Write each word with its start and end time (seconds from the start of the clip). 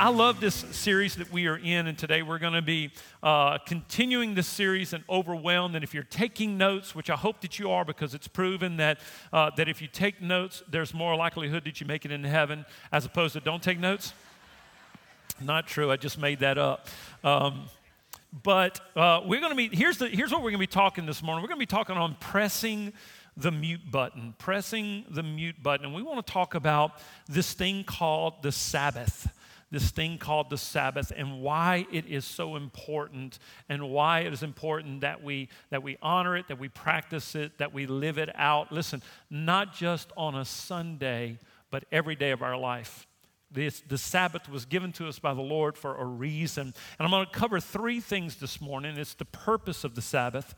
I 0.00 0.10
love 0.10 0.38
this 0.38 0.54
series 0.70 1.16
that 1.16 1.32
we 1.32 1.48
are 1.48 1.56
in, 1.56 1.88
and 1.88 1.98
today 1.98 2.22
we're 2.22 2.38
going 2.38 2.52
to 2.52 2.62
be 2.62 2.92
uh, 3.20 3.58
continuing 3.58 4.36
this 4.36 4.46
series 4.46 4.92
and 4.92 5.02
overwhelmed. 5.10 5.74
And 5.74 5.82
if 5.82 5.92
you're 5.92 6.04
taking 6.04 6.56
notes, 6.56 6.94
which 6.94 7.10
I 7.10 7.16
hope 7.16 7.40
that 7.40 7.58
you 7.58 7.72
are, 7.72 7.84
because 7.84 8.14
it's 8.14 8.28
proven 8.28 8.76
that 8.76 9.00
uh, 9.32 9.50
that 9.56 9.68
if 9.68 9.82
you 9.82 9.88
take 9.88 10.22
notes, 10.22 10.62
there's 10.70 10.94
more 10.94 11.16
likelihood 11.16 11.64
that 11.64 11.80
you 11.80 11.86
make 11.88 12.04
it 12.04 12.12
into 12.12 12.28
heaven, 12.28 12.64
as 12.92 13.06
opposed 13.06 13.32
to 13.32 13.40
don't 13.40 13.60
take 13.60 13.80
notes. 13.80 14.14
Not 15.40 15.66
true. 15.66 15.90
I 15.90 15.96
just 15.96 16.16
made 16.16 16.38
that 16.38 16.58
up. 16.58 16.86
Um, 17.24 17.64
but 18.44 18.80
uh, 18.94 19.22
we're 19.26 19.40
going 19.40 19.50
to 19.50 19.56
be 19.56 19.68
here's 19.76 19.98
the 19.98 20.06
here's 20.06 20.30
what 20.30 20.42
we're 20.42 20.50
going 20.50 20.60
to 20.60 20.68
be 20.68 20.68
talking 20.68 21.06
this 21.06 21.24
morning. 21.24 21.42
We're 21.42 21.48
going 21.48 21.58
to 21.58 21.66
be 21.66 21.66
talking 21.66 21.96
on 21.96 22.16
pressing 22.20 22.92
the 23.36 23.50
mute 23.50 23.90
button, 23.90 24.36
pressing 24.38 25.06
the 25.10 25.24
mute 25.24 25.60
button, 25.60 25.86
and 25.86 25.92
we 25.92 26.02
want 26.02 26.24
to 26.24 26.32
talk 26.32 26.54
about 26.54 27.00
this 27.28 27.52
thing 27.52 27.82
called 27.82 28.44
the 28.44 28.52
Sabbath 28.52 29.28
this 29.70 29.90
thing 29.90 30.18
called 30.18 30.48
the 30.50 30.58
Sabbath 30.58 31.12
and 31.14 31.40
why 31.40 31.86
it 31.92 32.06
is 32.06 32.24
so 32.24 32.56
important 32.56 33.38
and 33.68 33.90
why 33.90 34.20
it 34.20 34.32
is 34.32 34.42
important 34.42 35.02
that 35.02 35.22
we 35.22 35.48
that 35.70 35.82
we 35.82 35.98
honor 36.00 36.36
it, 36.36 36.48
that 36.48 36.58
we 36.58 36.68
practice 36.68 37.34
it, 37.34 37.58
that 37.58 37.72
we 37.74 37.86
live 37.86 38.18
it 38.18 38.30
out. 38.34 38.72
Listen, 38.72 39.02
not 39.30 39.74
just 39.74 40.10
on 40.16 40.34
a 40.34 40.44
Sunday, 40.44 41.38
but 41.70 41.84
every 41.92 42.16
day 42.16 42.30
of 42.30 42.42
our 42.42 42.56
life. 42.56 43.06
This, 43.50 43.80
the 43.80 43.96
Sabbath 43.96 44.48
was 44.48 44.66
given 44.66 44.92
to 44.92 45.08
us 45.08 45.18
by 45.18 45.32
the 45.32 45.40
Lord 45.40 45.78
for 45.78 45.96
a 45.96 46.04
reason. 46.04 46.66
And 46.66 46.74
I'm 47.06 47.10
going 47.10 47.24
to 47.24 47.32
cover 47.32 47.60
three 47.60 47.98
things 48.00 48.36
this 48.36 48.60
morning. 48.60 48.98
It's 48.98 49.14
the 49.14 49.24
purpose 49.24 49.84
of 49.84 49.94
the 49.94 50.02
Sabbath, 50.02 50.54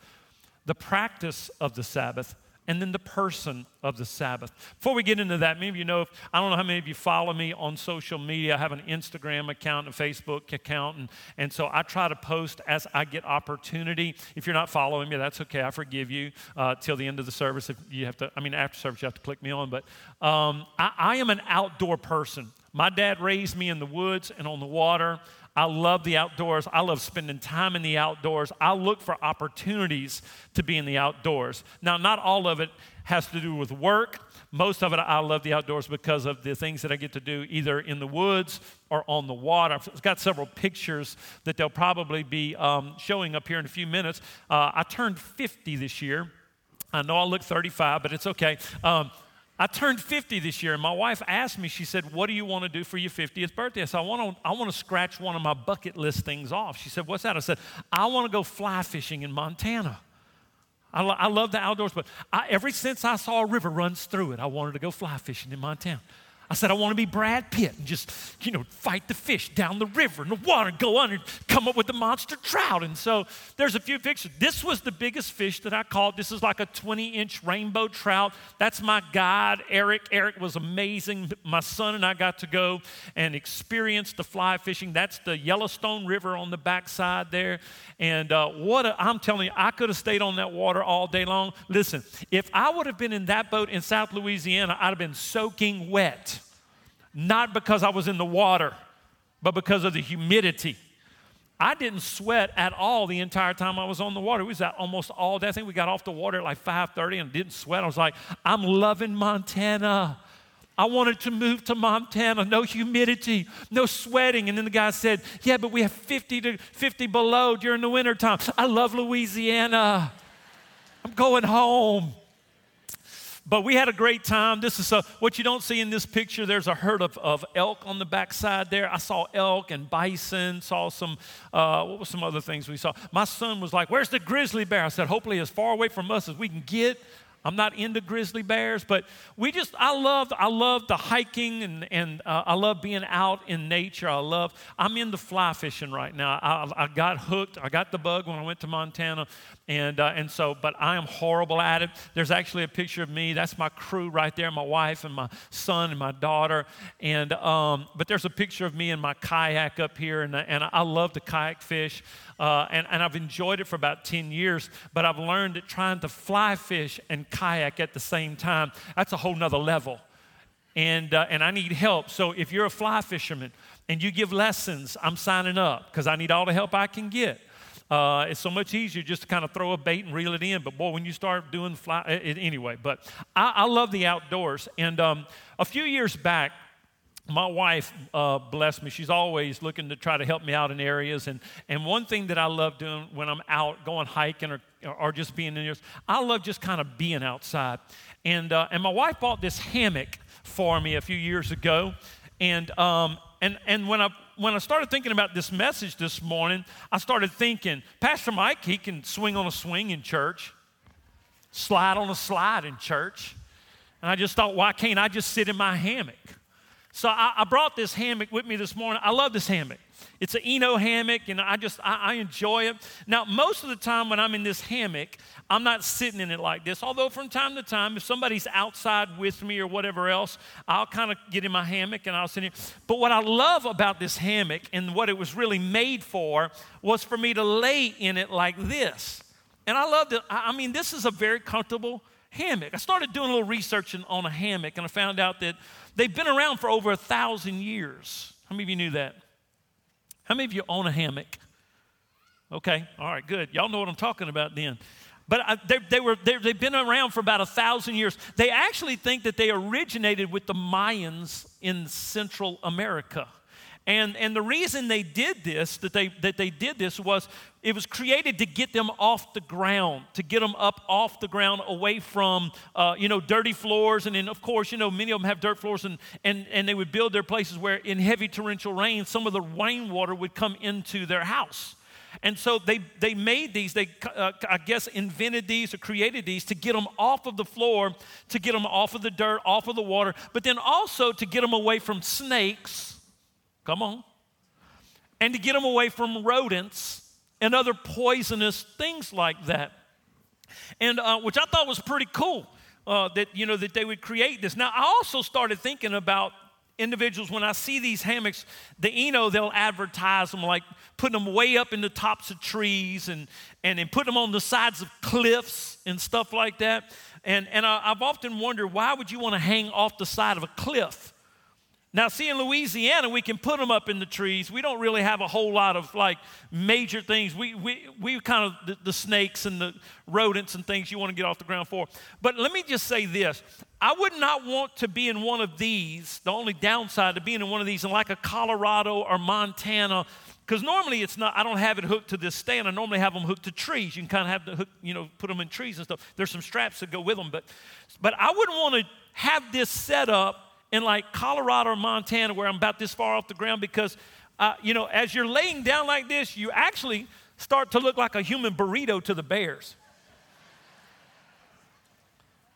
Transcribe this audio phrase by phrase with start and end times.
[0.66, 2.34] the practice of the Sabbath,
[2.70, 4.52] and then the person of the Sabbath.
[4.78, 6.78] Before we get into that, many of you know, if, I don't know how many
[6.78, 8.54] of you follow me on social media.
[8.54, 12.60] I have an Instagram account, a Facebook account, and, and so I try to post
[12.68, 14.14] as I get opportunity.
[14.36, 15.62] If you're not following me, that's okay.
[15.62, 17.70] I forgive you uh, till the end of the service.
[17.70, 19.68] If you have to, I mean, after service, you have to click me on.
[19.68, 19.82] But
[20.24, 22.52] um, I, I am an outdoor person.
[22.72, 25.18] My dad raised me in the woods and on the water.
[25.56, 26.68] I love the outdoors.
[26.72, 28.52] I love spending time in the outdoors.
[28.60, 30.22] I look for opportunities
[30.54, 31.64] to be in the outdoors.
[31.82, 32.70] Now, not all of it
[33.04, 34.20] has to do with work.
[34.52, 37.20] Most of it, I love the outdoors because of the things that I get to
[37.20, 39.74] do either in the woods or on the water.
[39.74, 43.86] I've got several pictures that they'll probably be um, showing up here in a few
[43.86, 44.20] minutes.
[44.48, 46.30] Uh, I turned 50 this year.
[46.92, 48.58] I know I look 35, but it's okay.
[48.82, 49.10] Um,
[49.60, 52.46] I turned 50 this year, and my wife asked me, she said, What do you
[52.46, 53.82] want to do for your 50th birthday?
[53.82, 56.50] I said, I want to, I want to scratch one of my bucket list things
[56.50, 56.78] off.
[56.78, 57.36] She said, What's that?
[57.36, 57.58] I said,
[57.92, 60.00] I want to go fly fishing in Montana.
[60.94, 64.06] I, lo- I love the outdoors, but I, ever since I saw a river runs
[64.06, 66.00] through it, I wanted to go fly fishing in Montana.
[66.50, 69.54] I said, I want to be Brad Pitt and just, you know, fight the fish
[69.54, 72.34] down the river in the water and go under and come up with the monster
[72.34, 72.82] trout.
[72.82, 73.24] And so
[73.56, 74.32] there's a few pictures.
[74.40, 76.16] This was the biggest fish that I caught.
[76.16, 78.34] This is like a 20 inch rainbow trout.
[78.58, 80.08] That's my guide, Eric.
[80.10, 81.30] Eric was amazing.
[81.44, 82.80] My son and I got to go
[83.14, 84.92] and experience the fly fishing.
[84.92, 87.60] That's the Yellowstone River on the backside there.
[88.00, 91.06] And uh, what i am telling you, I could have stayed on that water all
[91.06, 91.52] day long.
[91.68, 92.02] Listen,
[92.32, 95.90] if I would have been in that boat in South Louisiana, I'd have been soaking
[95.90, 96.39] wet
[97.14, 98.74] not because I was in the water,
[99.42, 100.76] but because of the humidity.
[101.58, 104.42] I didn't sweat at all the entire time I was on the water.
[104.42, 105.48] It was almost all day.
[105.48, 107.84] I think we got off the water at like 5:30 and didn't sweat.
[107.84, 110.18] I was like, I'm loving Montana.
[110.78, 114.48] I wanted to move to Montana, no humidity, no sweating.
[114.48, 117.90] And then the guy said, Yeah, but we have 50 to 50 below during the
[117.90, 118.38] wintertime.
[118.56, 120.10] I love Louisiana.
[121.04, 122.14] I'm going home.
[123.50, 124.60] But we had a great time.
[124.60, 126.46] This is a, what you don't see in this picture.
[126.46, 128.88] There's a herd of, of elk on the backside there.
[128.88, 131.18] I saw elk and bison, saw some,
[131.52, 132.92] uh, what were some other things we saw?
[133.10, 134.84] My son was like, Where's the grizzly bear?
[134.84, 137.02] I said, Hopefully, as far away from us as we can get.
[137.42, 139.04] I'm not into grizzly bears, but
[139.36, 143.48] we just, I love, I love the hiking and, and uh, I love being out
[143.48, 144.10] in nature.
[144.10, 146.38] I love, I'm into fly fishing right now.
[146.42, 147.56] I, I got hooked.
[147.56, 149.26] I got the bug when I went to Montana.
[149.70, 151.90] And, uh, and so, but I am horrible at it.
[152.14, 153.34] There's actually a picture of me.
[153.34, 156.66] That's my crew right there, my wife and my son and my daughter.
[156.98, 160.22] And, um, but there's a picture of me in my kayak up here.
[160.22, 162.02] And, and I love to kayak fish.
[162.40, 166.00] Uh, and, and I've enjoyed it for about 10 years, but I've learned that trying
[166.00, 170.00] to fly fish and kayak at the same time, that's a whole nother level.
[170.74, 172.10] And, uh, and I need help.
[172.10, 173.52] So if you're a fly fisherman
[173.88, 177.08] and you give lessons, I'm signing up because I need all the help I can
[177.08, 177.40] get.
[177.90, 180.42] Uh, it's so much easier just to kind of throw a bait and reel it
[180.42, 180.62] in.
[180.62, 182.76] But boy, when you start doing fly, it, anyway.
[182.80, 183.00] But
[183.34, 184.68] I, I, love the outdoors.
[184.78, 185.26] And um,
[185.58, 186.52] a few years back,
[187.28, 190.80] my wife, uh, bless me, she's always looking to try to help me out in
[190.80, 191.26] areas.
[191.26, 194.60] And, and one thing that I love doing when I'm out going hiking or,
[194.98, 197.80] or just being in areas, I love just kind of being outside.
[198.24, 201.94] And, uh, and my wife bought this hammock for me a few years ago.
[202.40, 206.64] And, um, and, and when, I, when I started thinking about this message this morning,
[206.92, 210.52] I started thinking, Pastor Mike, he can swing on a swing in church,
[211.50, 213.34] slide on a slide in church.
[214.02, 216.14] And I just thought, why can't I just sit in my hammock?
[216.92, 219.00] So I, I, brought this hammock with me this morning.
[219.04, 219.78] I love this hammock.
[220.20, 222.76] It's an Eno hammock, and I just I, I, enjoy it.
[223.06, 225.16] Now, most of the time when I'm in this hammock,
[225.48, 226.82] I'm not sitting in it like this.
[226.82, 230.38] Although from time to time, if somebody's outside with me or whatever else,
[230.68, 232.52] I'll kind of get in my hammock and I'll sit in.
[232.86, 236.50] But what I love about this hammock and what it was really made for
[236.82, 239.22] was for me to lay in it like this.
[239.66, 240.20] And I love it.
[240.28, 242.70] I mean, this is a very comfortable hammock.
[242.72, 245.56] I started doing a little research on a hammock, and I found out that
[245.96, 248.32] they've been around for over a thousand years.
[248.48, 249.16] How many of you knew that?
[250.30, 251.40] How many of you own a hammock?
[252.52, 253.48] Okay, all right, good.
[253.50, 254.78] Y'all know what I'm talking about then.
[255.26, 258.16] But I, they, they, were, they, they've been around for about a thousand years.
[258.36, 263.26] They actually think that they originated with the Mayans in Central America.
[263.86, 267.28] And, and the reason they did this, that they, that they did this, was
[267.62, 271.28] it was created to get them off the ground, to get them up off the
[271.28, 274.06] ground, away from, uh, you know, dirty floors.
[274.06, 276.68] And then, of course, you know, many of them have dirt floors, and, and, and
[276.68, 280.34] they would build their places where in heavy torrential rain, some of the rainwater would
[280.34, 281.74] come into their house.
[282.22, 286.44] And so they, they made these, they, uh, I guess, invented these or created these
[286.46, 287.94] to get them off of the floor,
[288.28, 291.24] to get them off of the dirt, off of the water, but then also to
[291.24, 292.99] get them away from snakes
[293.70, 294.02] Come on.
[295.20, 297.08] And to get them away from rodents
[297.40, 299.70] and other poisonous things like that.
[300.80, 302.48] And uh, which I thought was pretty cool
[302.84, 304.56] uh, that, you know, that they would create this.
[304.56, 306.32] Now, I also started thinking about
[306.78, 308.44] individuals when I see these hammocks,
[308.80, 310.64] the Eno, they'll advertise them like
[310.96, 313.28] putting them way up in the tops of trees and,
[313.62, 316.92] and, and putting them on the sides of cliffs and stuff like that.
[317.22, 320.36] And, and I, I've often wondered why would you want to hang off the side
[320.36, 321.14] of a cliff?
[321.92, 324.48] Now, see, in Louisiana, we can put them up in the trees.
[324.48, 326.18] We don't really have a whole lot of like
[326.52, 327.34] major things.
[327.34, 329.74] We, we, we kind of, the, the snakes and the
[330.06, 331.86] rodents and things you want to get off the ground for.
[332.22, 333.42] But let me just say this
[333.80, 337.40] I would not want to be in one of these, the only downside to being
[337.40, 340.06] in one of these in like a Colorado or Montana,
[340.46, 342.68] because normally it's not, I don't have it hooked to this stand.
[342.68, 343.96] I normally have them hooked to trees.
[343.96, 346.12] You can kind of have the hook, you know, put them in trees and stuff.
[346.14, 347.30] There's some straps that go with them.
[347.32, 347.44] But,
[348.00, 352.46] but I wouldn't want to have this set up in like Colorado or Montana where
[352.46, 353.96] I'm about this far off the ground because,
[354.38, 357.06] uh, you know, as you're laying down like this, you actually
[357.36, 359.76] start to look like a human burrito to the bears.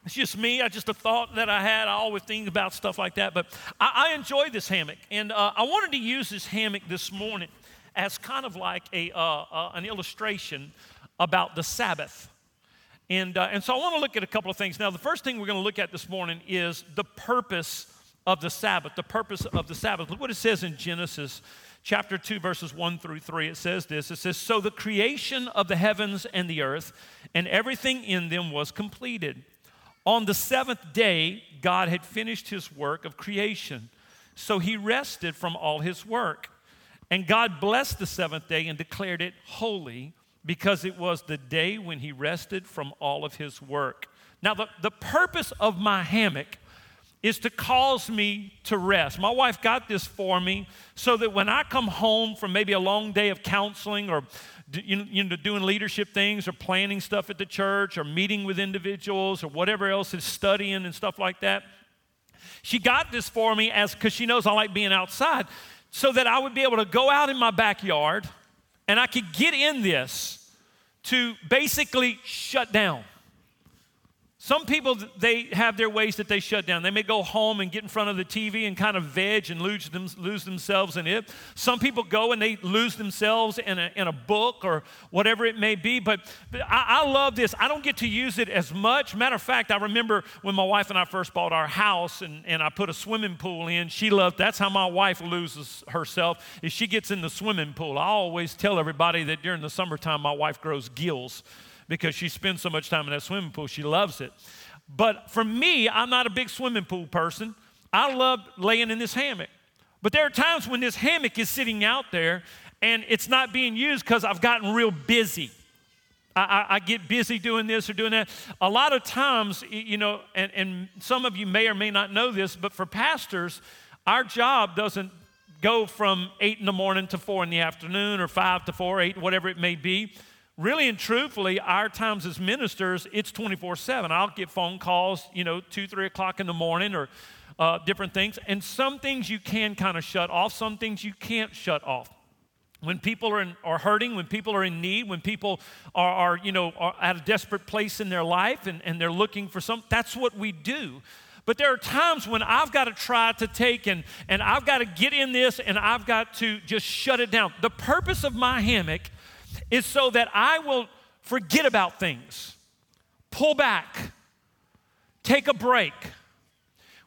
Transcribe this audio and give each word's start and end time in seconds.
It's 0.05 0.15
just 0.15 0.37
me. 0.37 0.61
I 0.61 0.69
just 0.69 0.89
a 0.91 0.95
thought 0.95 1.35
that 1.37 1.49
I 1.49 1.63
had. 1.63 1.89
I 1.89 1.93
always 1.93 2.23
think 2.23 2.47
about 2.47 2.75
stuff 2.75 2.99
like 2.99 3.15
that. 3.15 3.33
But 3.33 3.47
I, 3.81 4.09
I 4.09 4.15
enjoy 4.15 4.51
this 4.51 4.69
hammock, 4.69 4.99
and 5.11 5.33
uh, 5.33 5.53
I 5.57 5.63
wanted 5.63 5.93
to 5.93 5.99
use 5.99 6.29
this 6.29 6.47
hammock 6.47 6.83
this 6.89 7.11
morning 7.11 7.49
as 7.97 8.19
kind 8.19 8.45
of 8.45 8.55
like 8.55 8.83
a 8.93 9.11
uh, 9.13 9.19
uh, 9.19 9.71
an 9.75 9.87
illustration 9.87 10.73
about 11.19 11.57
the 11.57 11.63
Sabbath. 11.63 12.29
And 13.09 13.39
uh, 13.39 13.49
and 13.51 13.65
so 13.65 13.75
I 13.75 13.79
want 13.79 13.95
to 13.95 14.01
look 14.01 14.15
at 14.15 14.23
a 14.23 14.27
couple 14.27 14.51
of 14.51 14.59
things. 14.59 14.79
Now, 14.79 14.91
the 14.91 14.99
first 14.99 15.25
thing 15.25 15.41
we're 15.41 15.47
going 15.47 15.59
to 15.59 15.65
look 15.65 15.79
at 15.79 15.91
this 15.91 16.07
morning 16.07 16.43
is 16.47 16.85
the 16.97 17.05
purpose 17.05 17.87
of 18.27 18.41
the 18.41 18.51
Sabbath, 18.51 18.93
the 18.97 19.03
purpose 19.03 19.45
of 19.45 19.69
the 19.69 19.75
Sabbath. 19.75 20.11
Look 20.11 20.21
what 20.21 20.31
it 20.31 20.35
says 20.35 20.63
in 20.63 20.77
Genesis 20.77 21.43
chapter 21.83 22.17
2, 22.17 22.41
verses 22.41 22.75
1 22.75 22.99
through 22.99 23.21
3. 23.21 23.49
It 23.49 23.57
says 23.57 23.87
this 23.87 24.11
It 24.11 24.17
says, 24.17 24.37
So 24.37 24.61
the 24.61 24.71
creation 24.71 25.49
of 25.49 25.69
the 25.69 25.77
heavens 25.77 26.27
and 26.27 26.49
the 26.49 26.63
earth 26.63 26.93
and 27.35 27.47
everything 27.47 28.03
in 28.05 28.31
them 28.31 28.51
was 28.51 28.71
completed. 28.71 29.45
On 30.07 30.25
the 30.25 30.35
seventh 30.35 30.93
day, 30.93 31.43
God 31.63 31.89
had 31.89 32.05
finished 32.05 32.49
his 32.49 32.75
work 32.75 33.05
of 33.05 33.17
creation. 33.17 33.91
So 34.35 34.59
he 34.59 34.77
rested 34.77 35.37
from 35.37 35.57
all 35.57 35.81
his 35.81 36.05
work. 36.05 36.51
And 37.11 37.27
God 37.27 37.61
blessed 37.61 37.99
the 37.99 38.07
seventh 38.07 38.49
day 38.49 38.67
and 38.67 38.77
declared 38.77 39.23
it 39.23 39.35
holy 39.47 40.15
because 40.45 40.85
it 40.85 40.99
was 40.99 41.23
the 41.23 41.39
day 41.39 41.79
when 41.79 42.01
he 42.01 42.13
rested 42.13 42.67
from 42.67 42.93
all 43.01 43.25
of 43.25 43.37
his 43.37 43.63
work. 43.63 44.07
Now, 44.43 44.55
the, 44.55 44.69
the 44.83 44.91
purpose 44.91 45.53
of 45.59 45.79
my 45.79 46.03
hammock 46.03 46.59
is 47.25 47.39
to 47.39 47.49
cause 47.49 48.11
me 48.11 48.53
to 48.65 48.77
rest. 48.77 49.19
My 49.19 49.31
wife 49.31 49.63
got 49.63 49.89
this 49.89 50.05
for 50.05 50.39
me 50.43 50.69
so 50.95 51.17
that 51.17 51.33
when 51.33 51.49
I 51.49 51.63
come 51.63 51.89
home 51.89 52.37
from 52.37 52.53
maybe 52.53 52.75
a 52.75 52.79
long 52.79 53.13
day 53.13 53.31
of 53.31 53.43
counseling 53.43 54.11
or 54.11 54.25
you 54.75 55.25
know, 55.25 55.35
doing 55.37 55.63
leadership 55.63 56.13
things 56.13 56.47
or 56.47 56.53
planning 56.53 57.01
stuff 57.01 57.31
at 57.31 57.39
the 57.39 57.47
church 57.47 57.97
or 57.97 58.05
meeting 58.05 58.45
with 58.45 58.59
individuals 58.59 59.43
or 59.43 59.49
whatever 59.49 59.89
else 59.89 60.13
is 60.13 60.23
studying 60.23 60.85
and 60.85 60.95
stuff 60.95 61.19
like 61.19 61.41
that, 61.41 61.63
she 62.61 62.79
got 62.79 63.11
this 63.11 63.27
for 63.27 63.57
me 63.57 63.71
as 63.71 63.95
because 63.95 64.13
she 64.13 64.27
knows 64.27 64.47
I 64.47 64.53
like 64.53 64.75
being 64.75 64.93
outside 64.93 65.47
so 65.91 66.13
that 66.13 66.27
I 66.27 66.39
would 66.41 66.55
be 66.55 66.63
able 66.63 66.77
to 66.77 66.85
go 66.85 67.09
out 67.09 67.31
in 67.31 67.39
my 67.39 67.51
backyard 67.51 68.29
and 68.87 69.01
I 69.01 69.07
could 69.07 69.33
get 69.33 69.55
in 69.55 69.81
this 69.81 70.47
to 71.05 71.37
basically 71.49 72.19
shut 72.23 72.71
down. 72.71 73.03
Some 74.45 74.67
people, 74.67 74.99
they 75.17 75.45
have 75.53 75.79
their 75.79 75.89
ways 75.89 76.17
that 76.17 76.29
they 76.29 76.39
shut 76.39 76.67
down. 76.67 76.83
They 76.83 76.91
may 76.91 77.03
go 77.03 77.23
home 77.23 77.61
and 77.61 77.73
get 77.73 77.83
in 77.83 77.89
front 77.89 78.11
of 78.11 78.19
the 78.19 78.27
TV 78.27 78.69
and 78.69 78.77
kind 78.77 78.95
of 78.95 79.05
veg 79.05 79.51
and 79.51 79.59
lose, 79.59 79.89
them, 79.89 80.07
lose 80.19 80.45
themselves 80.45 80.99
in 80.99 81.07
it. 81.07 81.31
Some 81.55 81.79
people 81.79 82.03
go 82.03 82.31
and 82.31 82.43
they 82.43 82.57
lose 82.57 82.97
themselves 82.97 83.57
in 83.57 83.79
a, 83.79 83.91
in 83.97 84.07
a 84.07 84.13
book 84.13 84.57
or 84.63 84.83
whatever 85.09 85.47
it 85.47 85.59
may 85.59 85.77
be. 85.77 85.99
But, 85.99 86.21
but 86.51 86.61
I, 86.61 86.85
I 86.89 87.11
love 87.11 87.37
this. 87.37 87.55
I 87.59 87.69
don't 87.69 87.83
get 87.83 87.97
to 87.97 88.07
use 88.07 88.39
it 88.39 88.51
as 88.51 88.71
much. 88.75 89.17
Matter 89.17 89.37
of 89.37 89.41
fact, 89.41 89.71
I 89.71 89.79
remember 89.79 90.25
when 90.43 90.55
my 90.55 90.63
wife 90.63 90.91
and 90.91 90.99
I 90.99 91.07
first 91.07 91.33
bought 91.33 91.55
our 91.55 91.67
house 91.67 92.21
and, 92.21 92.45
and 92.45 92.63
I 92.63 92.69
put 92.69 92.91
a 92.91 92.95
swimming 92.95 93.39
pool 93.39 93.69
in. 93.69 93.89
She 93.89 94.11
loved, 94.11 94.37
that's 94.37 94.59
how 94.59 94.69
my 94.69 94.85
wife 94.85 95.23
loses 95.23 95.83
herself, 95.89 96.61
is 96.61 96.71
she 96.71 96.87
gets 96.87 97.11
in 97.11 97.23
the 97.23 97.31
swimming 97.31 97.73
pool. 97.73 97.97
I 97.97 98.09
always 98.09 98.55
tell 98.55 98.79
everybody 98.79 99.25
that 99.25 99.41
during 99.41 99.63
the 99.63 99.71
summertime, 99.71 100.21
my 100.21 100.33
wife 100.33 100.61
grows 100.61 100.91
gills 100.91 101.43
because 101.89 102.15
she 102.15 102.29
spends 102.29 102.63
so 102.63 102.71
much 102.71 102.91
time 102.91 103.05
in 103.07 103.11
that 103.11 103.23
swimming 103.23 103.51
pool. 103.51 103.67
She 103.67 103.83
loves 103.83 104.21
it. 104.21 104.33
But 104.89 105.31
for 105.31 105.45
me, 105.45 105.89
I'm 105.89 106.11
not 106.11 106.27
a 106.27 106.31
big 106.31 106.49
swimming 106.49 106.85
pool 106.85 107.07
person. 107.07 107.55
I 107.93 108.15
love 108.15 108.41
laying 108.59 108.91
in 108.91 108.99
this 108.99 109.15
hammock. 109.15 109.51
But 110.03 110.13
there 110.13 110.27
are 110.27 110.31
times 110.31 110.69
when 110.69 110.81
this 110.81 110.97
hammock 110.97 111.39
is 111.39 111.49
sitting 111.49 111.85
out 111.85 112.07
there 112.13 112.43
and 112.83 113.05
it's 113.09 113.29
not 113.29 113.53
being 113.53 113.77
used 113.77 114.05
because 114.05 114.25
I've 114.25 114.41
gotten 114.41 114.75
real 114.75 114.91
busy. 114.91 115.51
I, 116.37 116.43
I, 116.43 116.67
I, 116.75 116.79
get 116.81 117.09
busy 117.09 117.39
doing 117.39 117.67
this 117.67 117.89
or 117.89 117.95
doing 117.95 118.11
that. 118.11 118.29
A 118.61 118.69
lot 118.69 118.93
of 118.93 119.05
times, 119.05 119.65
you 119.71 119.97
know, 119.97 120.21
and, 120.35 120.53
and 120.53 120.89
some 120.99 121.25
of 121.25 121.37
you 121.37 121.47
may 121.47 121.69
or 121.69 121.75
may 121.75 121.91
not 121.91 122.13
know 122.13 122.33
this, 122.33 122.57
but 122.57 122.73
for 122.73 122.85
pastors, 122.85 123.63
our 124.07 124.25
job 124.25 124.77
doesn't 124.77 125.11
go 125.63 125.87
from 125.87 126.31
8 126.41 126.59
in 126.59 126.67
the 126.67 126.73
morning 126.73 127.07
to 127.07 127.17
4 127.17 127.45
in 127.45 127.51
the 127.51 127.61
afternoon 127.61 128.21
or 128.21 128.29
5 128.29 128.67
to 128.67 128.73
4, 128.73 129.01
8, 129.01 129.17
whatever 129.19 129.49
it 129.49 129.57
may 129.57 129.77
be 129.77 130.13
really 130.57 130.89
and 130.89 130.99
truthfully, 130.99 131.61
our 131.61 131.89
times 131.89 132.27
as 132.27 132.39
ministers, 132.39 133.07
it's 133.13 133.33
24 133.33 133.77
7. 133.77 134.13
I'll 134.13 134.31
get 134.35 134.51
phone 134.51 134.79
calls, 134.79 135.27
you 135.33 135.45
know, 135.45 135.61
2, 135.61 135.87
3 135.87 136.07
o'clock 136.07 136.41
in 136.41 136.47
the 136.47 136.53
morning 136.53 136.95
or 136.95 137.09
uh, 137.59 137.79
different 137.79 138.15
things. 138.15 138.39
And 138.47 138.63
some 138.63 138.99
things 138.99 139.29
you 139.29 139.39
can 139.39 139.75
kind 139.75 139.97
of 139.97 140.05
shut 140.05 140.31
off, 140.31 140.53
some 140.53 140.79
things 140.79 141.05
you 141.05 141.13
can't 141.19 141.55
shut 141.55 141.83
off. 141.85 142.11
When 142.81 142.99
people 142.99 143.31
are, 143.31 143.41
in, 143.41 143.57
are 143.65 143.79
hurting, 143.79 144.15
when 144.15 144.27
people 144.27 144.55
are 144.55 144.63
in 144.63 144.83
need, 144.83 145.09
when 145.09 145.23
people 145.23 145.61
are, 145.95 146.13
are 146.13 146.37
you 146.37 146.53
know, 146.53 146.73
are 146.79 146.95
at 147.01 147.17
a 147.17 147.21
desperate 147.21 147.67
place 147.67 147.99
in 147.99 148.11
their 148.11 148.25
life 148.25 148.67
and, 148.67 148.83
and 148.85 149.01
they're 149.01 149.11
looking 149.11 149.49
for 149.49 149.61
some, 149.61 149.83
that's 149.89 150.15
what 150.15 150.37
we 150.37 150.53
do. 150.53 151.01
But 151.47 151.59
there 151.59 151.73
are 151.73 151.77
times 151.77 152.27
when 152.27 152.43
I've 152.43 152.73
got 152.73 152.85
to 152.85 152.93
try 152.93 153.33
to 153.33 153.47
take 153.47 153.87
and, 153.87 154.05
and 154.29 154.43
I've 154.43 154.67
got 154.67 154.79
to 154.79 154.87
get 154.87 155.13
in 155.13 155.33
this 155.33 155.61
and 155.61 155.79
I've 155.79 156.07
got 156.07 156.35
to 156.35 156.59
just 156.61 156.87
shut 156.87 157.21
it 157.21 157.31
down. 157.31 157.53
The 157.63 157.71
purpose 157.71 158.25
of 158.25 158.35
my 158.35 158.61
hammock 158.61 159.03
is 159.71 159.87
so 159.87 160.11
that 160.11 160.29
I 160.35 160.59
will 160.59 160.87
forget 161.23 161.67
about 161.67 161.99
things, 161.99 162.57
pull 163.31 163.55
back, 163.55 164.13
take 165.23 165.49
a 165.49 165.55
break. 165.55 165.95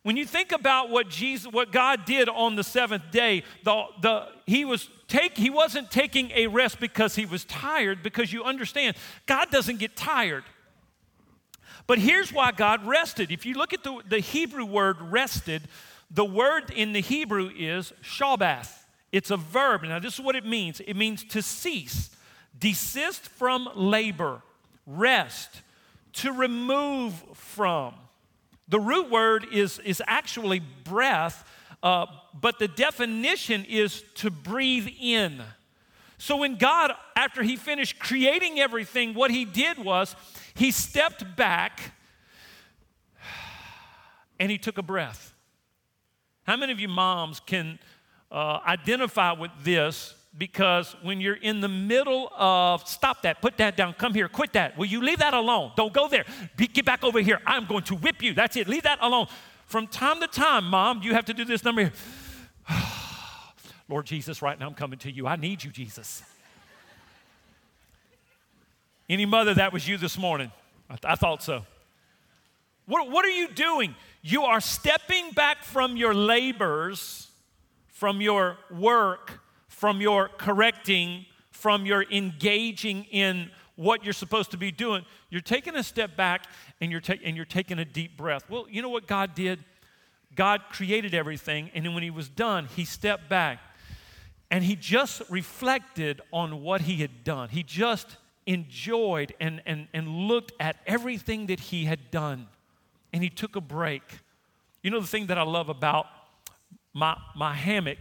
When 0.04 0.16
you 0.16 0.26
think 0.26 0.54
about 0.54 0.90
what 0.90 1.10
Jesus, 1.10 1.52
what 1.52 1.72
God 1.72 2.06
did 2.06 2.30
on 2.30 2.56
the 2.56 2.64
seventh 2.64 3.12
day, 3.12 3.44
the, 3.64 3.84
the, 4.02 4.28
he, 4.46 4.64
was 4.64 4.90
take, 5.08 5.38
he 5.38 5.50
wasn't 5.50 5.92
taking 5.92 6.32
a 6.32 6.48
rest 6.48 6.80
because 6.80 7.16
he 7.16 7.26
was 7.26 7.44
tired, 7.44 8.02
because 8.04 8.32
you 8.32 8.44
understand, 8.44 8.96
God 9.26 9.52
doesn't 9.52 9.80
get 9.80 9.98
tired. 9.98 10.46
But 11.88 12.00
here's 12.00 12.32
why 12.32 12.52
God 12.52 12.86
rested. 12.86 13.32
If 13.32 13.46
you 13.46 13.56
look 13.56 13.74
at 13.74 13.84
the, 13.84 14.02
the 14.08 14.20
Hebrew 14.20 14.66
word 14.66 14.98
rested, 15.02 15.64
the 16.10 16.26
word 16.26 16.70
in 16.70 16.94
the 16.94 17.02
Hebrew 17.02 17.50
is 17.56 17.94
shabbath. 18.02 18.74
It's 19.12 19.32
a 19.32 19.38
verb. 19.38 19.84
Now, 19.84 20.00
this 20.00 20.14
is 20.16 20.22
what 20.22 20.36
it 20.36 20.46
means 20.46 20.80
it 20.82 20.96
means 20.96 21.24
to 21.26 21.42
cease, 21.42 22.10
desist 22.60 23.22
from 23.22 23.70
labor, 23.76 24.42
rest, 24.86 25.62
to 26.14 26.32
remove 26.32 27.14
from. 27.34 27.94
The 28.68 28.80
root 28.80 29.10
word 29.10 29.48
is, 29.52 29.80
is 29.80 30.02
actually 30.08 30.62
breath, 30.84 31.48
uh, 31.84 32.08
but 32.40 32.60
the 32.60 32.68
definition 32.68 33.66
is 33.66 34.04
to 34.16 34.30
breathe 34.30 34.88
in. 35.00 35.42
So 36.18 36.38
when 36.38 36.58
God, 36.58 36.92
after 37.16 37.44
He 37.44 37.56
finished 37.56 38.00
creating 38.00 38.60
everything, 38.60 39.14
what 39.14 39.32
He 39.32 39.46
did 39.46 39.78
was 39.78 40.16
He 40.56 40.72
stepped 40.72 41.36
back 41.36 41.92
and 44.40 44.52
He 44.52 44.58
took 44.58 44.78
a 44.78 44.84
breath. 44.84 45.34
How 46.44 46.56
many 46.58 46.72
of 46.72 46.80
you 46.80 46.88
moms 46.88 47.40
can 47.40 47.78
uh, 48.32 48.60
identify 48.66 49.34
with 49.34 49.52
this? 49.64 50.14
Because 50.38 50.96
when 51.02 51.20
you're 51.20 51.36
in 51.36 51.62
the 51.62 51.68
middle 51.68 52.32
of, 52.38 52.88
stop 52.88 53.24
that, 53.24 53.42
put 53.42 53.58
that 53.58 53.76
down, 53.76 53.94
come 53.94 54.14
here, 54.14 54.28
quit 54.28 54.54
that. 54.54 54.78
Will 54.78 54.86
you 54.86 55.02
leave 55.02 55.18
that 55.20 55.34
alone? 55.34 55.72
Don't 55.76 55.94
go 55.94 56.08
there. 56.08 56.26
Be, 56.56 56.68
get 56.68 56.86
back 56.86 57.04
over 57.04 57.20
here. 57.20 57.40
I'm 57.46 57.66
going 57.66 57.84
to 57.84 57.96
whip 57.96 58.22
you. 58.22 58.34
That's 58.34 58.56
it. 58.56 58.68
Leave 58.68 58.84
that 58.84 59.00
alone. 59.02 59.28
From 59.66 59.88
time 59.88 60.20
to 60.20 60.28
time, 60.28 60.66
mom, 60.66 61.02
you 61.02 61.14
have 61.14 61.26
to 61.26 61.34
do 61.34 61.44
this 61.44 61.64
number 61.64 61.82
here. 61.82 61.94
Lord 63.90 64.06
Jesus, 64.06 64.42
right 64.42 64.60
now 64.60 64.68
I'm 64.68 64.76
coming 64.76 65.00
to 65.00 65.12
you. 65.12 65.26
I 65.26 65.38
need 65.38 65.64
you, 65.64 65.72
Jesus. 65.72 66.22
Any 69.10 69.26
mother, 69.26 69.54
that 69.56 69.74
was 69.74 69.88
you 69.88 69.98
this 69.98 70.18
morning. 70.18 70.52
I, 70.90 70.96
th- 70.96 71.06
I 71.06 71.16
thought 71.16 71.42
so. 71.42 71.66
What, 72.86 73.10
what 73.10 73.26
are 73.26 73.30
you 73.30 73.48
doing? 73.50 73.96
You 74.22 74.44
are 74.44 74.62
stepping 74.62 75.32
back 75.32 75.64
from 75.64 75.98
your 75.98 76.14
labors, 76.14 77.28
from 77.88 78.22
your 78.22 78.58
work, 78.70 79.40
from 79.78 80.02
your 80.02 80.28
correcting, 80.28 81.26
from 81.52 81.86
your 81.86 82.04
engaging 82.12 83.04
in 83.06 83.52
what 83.76 84.04
you're 84.04 84.14
supposed 84.14 84.50
to 84.52 84.58
be 84.58 84.72
doing. 84.72 85.06
You're 85.30 85.42
taking 85.42 85.76
a 85.76 85.84
step 85.84 86.18
back 86.18 86.48
and 86.82 86.92
you're, 86.92 87.02
ta- 87.02 87.22
and 87.24 87.36
you're 87.36 87.46
taking 87.46 87.78
a 87.78 87.86
deep 87.86 88.18
breath. 88.18 88.50
Well, 88.50 88.66
you 88.70 88.82
know 88.82 88.90
what 88.90 89.06
God 89.06 89.36
did? 89.36 89.64
God 90.36 90.62
created 90.72 91.14
everything, 91.14 91.72
and 91.74 91.86
then 91.86 91.94
when 91.94 92.04
He 92.04 92.10
was 92.10 92.28
done, 92.28 92.68
He 92.76 92.86
stepped 92.86 93.30
back 93.30 93.60
and 94.50 94.64
he 94.64 94.76
just 94.76 95.22
reflected 95.30 96.22
on 96.32 96.64
what 96.64 96.82
he 96.82 96.98
had 96.98 97.24
done. 97.24 97.50
He 97.50 97.64
just 97.64 98.18
enjoyed 98.46 99.34
and, 99.40 99.62
and, 99.66 99.88
and 99.94 100.08
looked 100.08 100.54
at 100.60 100.78
everything 100.88 101.48
that 101.48 101.60
he 101.60 101.86
had 101.86 102.12
done. 102.12 102.48
And 103.12 103.22
he 103.22 103.30
took 103.30 103.56
a 103.56 103.62
break. 103.62 104.04
You 104.82 104.92
know, 104.92 105.02
the 105.02 105.08
thing 105.08 105.28
that 105.28 105.38
I 105.38 105.44
love 105.44 105.68
about 105.68 106.08
my, 106.94 107.18
my 107.36 107.54
hammock 107.54 107.98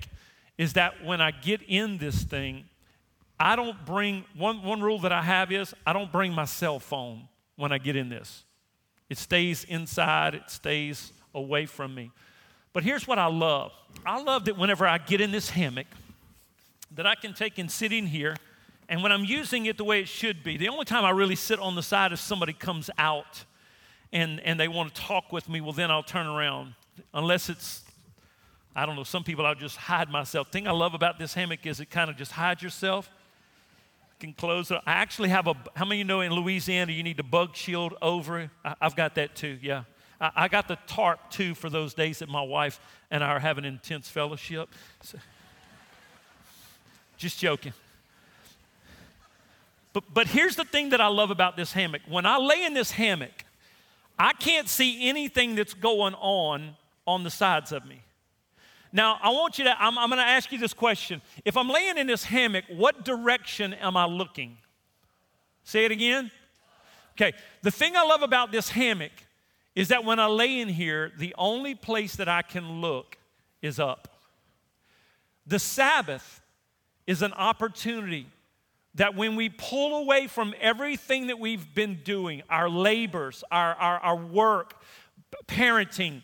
is 0.58 0.75
that 0.75 1.04
when 1.04 1.20
I 1.20 1.30
get 1.30 1.60
in 1.62 1.98
this 1.98 2.22
thing, 2.22 2.64
I 3.38 3.56
don't 3.56 3.84
bring, 3.84 4.25
one, 4.36 4.62
one 4.62 4.80
rule 4.80 4.98
that 5.00 5.12
I 5.12 5.22
have 5.22 5.52
is 5.52 5.75
I 5.86 5.92
don't 5.92 6.10
bring 6.10 6.32
my 6.32 6.46
cell 6.46 6.78
phone 6.78 7.28
when 7.56 7.72
I 7.72 7.78
get 7.78 7.96
in 7.96 8.08
this. 8.08 8.44
It 9.08 9.18
stays 9.18 9.64
inside, 9.64 10.34
it 10.34 10.50
stays 10.50 11.12
away 11.34 11.66
from 11.66 11.94
me. 11.94 12.10
But 12.72 12.82
here's 12.82 13.06
what 13.06 13.18
I 13.18 13.26
love 13.26 13.72
I 14.04 14.20
love 14.20 14.44
that 14.44 14.58
whenever 14.58 14.86
I 14.86 14.98
get 14.98 15.20
in 15.20 15.30
this 15.30 15.50
hammock, 15.50 15.86
that 16.94 17.06
I 17.06 17.14
can 17.14 17.32
take 17.34 17.58
and 17.58 17.70
sit 17.70 17.92
in 17.92 18.06
here, 18.06 18.36
and 18.88 19.02
when 19.02 19.12
I'm 19.12 19.25
using 19.25 19.66
it 19.66 19.76
the 19.76 19.84
way 19.84 20.00
it 20.00 20.08
should 20.08 20.42
be, 20.42 20.56
the 20.56 20.68
only 20.68 20.84
time 20.84 21.04
I 21.04 21.10
really 21.10 21.34
sit 21.34 21.58
on 21.58 21.75
the 21.75 21.82
side 21.82 22.12
is 22.12 22.20
somebody 22.20 22.52
comes 22.52 22.90
out 22.98 23.44
and, 24.12 24.40
and 24.40 24.60
they 24.60 24.68
want 24.68 24.94
to 24.94 25.00
talk 25.00 25.32
with 25.32 25.48
me, 25.48 25.60
well, 25.60 25.72
then 25.72 25.90
I'll 25.90 26.02
turn 26.02 26.26
around. 26.26 26.75
Unless 27.12 27.48
it's, 27.48 27.82
I 28.76 28.85
don't 28.85 28.95
know, 28.95 29.04
some 29.04 29.25
people 29.25 29.47
I'll 29.47 29.54
just 29.54 29.78
hide 29.78 30.11
myself. 30.11 30.49
The 30.49 30.52
thing 30.52 30.68
I 30.68 30.73
love 30.73 30.92
about 30.92 31.18
this 31.18 31.33
hammock 31.33 31.64
is 31.64 31.80
it 31.80 31.88
kind 31.88 32.11
of 32.11 32.16
just 32.18 32.30
hides 32.30 32.62
yourself. 32.62 33.11
can 34.21 34.35
close 34.35 34.71
it. 34.71 34.78
I 34.87 34.92
actually 34.92 35.30
have 35.30 35.47
a, 35.47 35.54
how 35.75 35.87
many 35.87 35.97
of 35.97 35.99
you 36.00 36.04
know 36.04 36.21
in 36.21 36.30
Louisiana 36.33 36.92
you 36.92 37.02
need 37.02 37.18
a 37.18 37.23
bug 37.23 37.56
shield 37.56 37.95
over? 38.02 38.40
It? 38.40 38.50
I, 38.62 38.75
have 38.83 38.95
got 38.95 39.14
that 39.14 39.35
too, 39.35 39.59
yeah. 39.62 39.85
I, 40.21 40.30
I, 40.37 40.49
got 40.49 40.68
the 40.68 40.76
tarp 40.87 41.30
too 41.30 41.54
for 41.54 41.71
those 41.71 41.95
days 41.95 42.18
that 42.18 42.28
my 42.28 42.42
wife 42.42 42.78
and 43.11 43.25
I 43.25 43.28
are 43.28 43.38
having 43.38 43.64
intense 43.64 44.11
fellowship. 44.11 44.68
So, 45.00 45.16
just 47.16 47.38
joking. 47.38 47.73
But, 49.95 50.04
but 50.12 50.26
here's 50.26 50.56
the 50.56 50.66
thing 50.66 50.90
that 50.90 51.00
I 51.00 51.06
love 51.06 51.30
about 51.30 51.56
this 51.56 51.73
hammock. 51.73 52.02
When 52.06 52.26
I 52.26 52.37
lay 52.37 52.62
in 52.66 52.75
this 52.75 52.90
hammock, 52.90 53.47
I 54.18 54.35
can't 54.35 54.68
see 54.68 55.09
anything 55.09 55.54
that's 55.54 55.73
going 55.73 56.12
on 56.12 56.76
on 57.06 57.25
the 57.25 57.30
sides 57.30 57.73
of 57.73 57.87
me. 57.87 58.02
Now, 58.93 59.19
I 59.23 59.31
want 59.31 59.59
you 59.59 59.64
to, 59.64 59.83
I'm, 59.83 59.99
I'm 59.99 60.09
going 60.09 60.19
to 60.19 60.28
ask 60.28 60.50
you 60.52 60.59
this 60.59 60.73
question. 60.73 61.21
If 61.45 61.57
I'm 61.57 61.69
laying 61.69 61.99
in 61.99 62.07
this 62.07 62.25
hammock, 62.25 62.64
what 62.69 63.05
direction 63.05 63.75
am 63.75 63.97
I 63.97 64.07
looking? 64.07 64.57
Say 65.64 65.85
it 65.85 65.90
again. 65.90 66.31
Okay, 67.12 67.33
the 67.62 67.71
thing 67.71 67.97
I 67.97 68.05
love 68.05 68.23
about 68.23 68.52
this 68.52 68.69
hammock 68.69 69.12
is 69.75 69.88
that 69.88 70.05
when 70.05 70.19
I 70.19 70.26
lay 70.26 70.61
in 70.61 70.69
here, 70.69 71.12
the 71.16 71.35
only 71.37 71.75
place 71.75 72.16
that 72.16 72.28
I 72.28 72.43
can 72.43 72.81
look 72.81 73.19
is 73.62 73.78
up. 73.78 74.09
The 75.47 75.59
Sabbath 75.59 76.40
is 77.07 77.23
an 77.23 77.33
opportunity 77.33 78.26
that 78.95 79.14
when 79.14 79.37
we 79.37 79.49
pull 79.49 79.99
away 79.99 80.26
from 80.26 80.55
everything 80.61 81.26
that 81.26 81.38
we've 81.38 81.75
been 81.75 82.00
doing, 82.02 82.43
our 82.49 82.69
labors, 82.69 83.45
our, 83.50 83.75
our, 83.75 83.99
our 83.99 84.16
work, 84.16 84.81
parenting, 85.47 86.23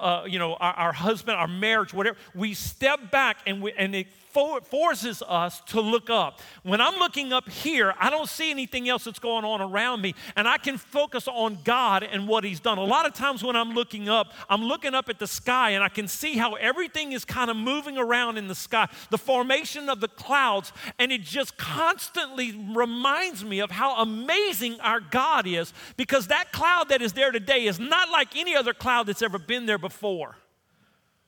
uh, 0.00 0.24
you 0.26 0.38
know, 0.38 0.54
our, 0.54 0.72
our, 0.74 0.92
husband, 0.92 1.36
our 1.36 1.48
marriage, 1.48 1.94
whatever, 1.94 2.16
we 2.34 2.54
step 2.54 3.10
back 3.10 3.38
and, 3.46 3.62
we, 3.62 3.72
and 3.72 3.94
it 3.94 4.06
forces 4.34 5.22
us 5.26 5.60
to 5.66 5.80
look 5.80 6.10
up. 6.10 6.40
When 6.62 6.80
I'm 6.80 6.98
looking 6.98 7.32
up 7.32 7.48
here, 7.48 7.94
I 7.98 8.10
don't 8.10 8.28
see 8.28 8.50
anything 8.50 8.88
else 8.88 9.04
that's 9.04 9.18
going 9.18 9.44
on 9.44 9.60
around 9.60 10.00
me, 10.00 10.14
and 10.36 10.48
I 10.48 10.58
can 10.58 10.76
focus 10.76 11.28
on 11.28 11.58
God 11.64 12.02
and 12.02 12.26
what 12.28 12.44
He's 12.44 12.60
done. 12.60 12.78
A 12.78 12.84
lot 12.84 13.06
of 13.06 13.14
times 13.14 13.42
when 13.42 13.56
I'm 13.56 13.72
looking 13.72 14.08
up, 14.08 14.32
I'm 14.50 14.62
looking 14.64 14.94
up 14.94 15.08
at 15.08 15.18
the 15.18 15.26
sky, 15.26 15.70
and 15.70 15.84
I 15.84 15.88
can 15.88 16.08
see 16.08 16.36
how 16.36 16.54
everything 16.54 17.12
is 17.12 17.24
kind 17.24 17.50
of 17.50 17.56
moving 17.56 17.96
around 17.96 18.36
in 18.36 18.48
the 18.48 18.54
sky, 18.54 18.88
the 19.10 19.18
formation 19.18 19.88
of 19.88 20.00
the 20.00 20.08
clouds, 20.08 20.72
and 20.98 21.12
it 21.12 21.22
just 21.22 21.56
constantly 21.56 22.52
reminds 22.74 23.44
me 23.44 23.60
of 23.60 23.70
how 23.70 23.96
amazing 24.02 24.80
our 24.80 25.00
God 25.00 25.46
is 25.46 25.72
because 25.96 26.26
that 26.28 26.52
cloud 26.52 26.88
that 26.88 27.02
is 27.02 27.12
there 27.12 27.30
today 27.30 27.66
is 27.66 27.78
not 27.78 28.10
like 28.10 28.36
any 28.36 28.56
other 28.56 28.74
cloud 28.74 29.06
that's 29.06 29.22
ever 29.22 29.38
been 29.38 29.66
there 29.66 29.78
before. 29.78 30.36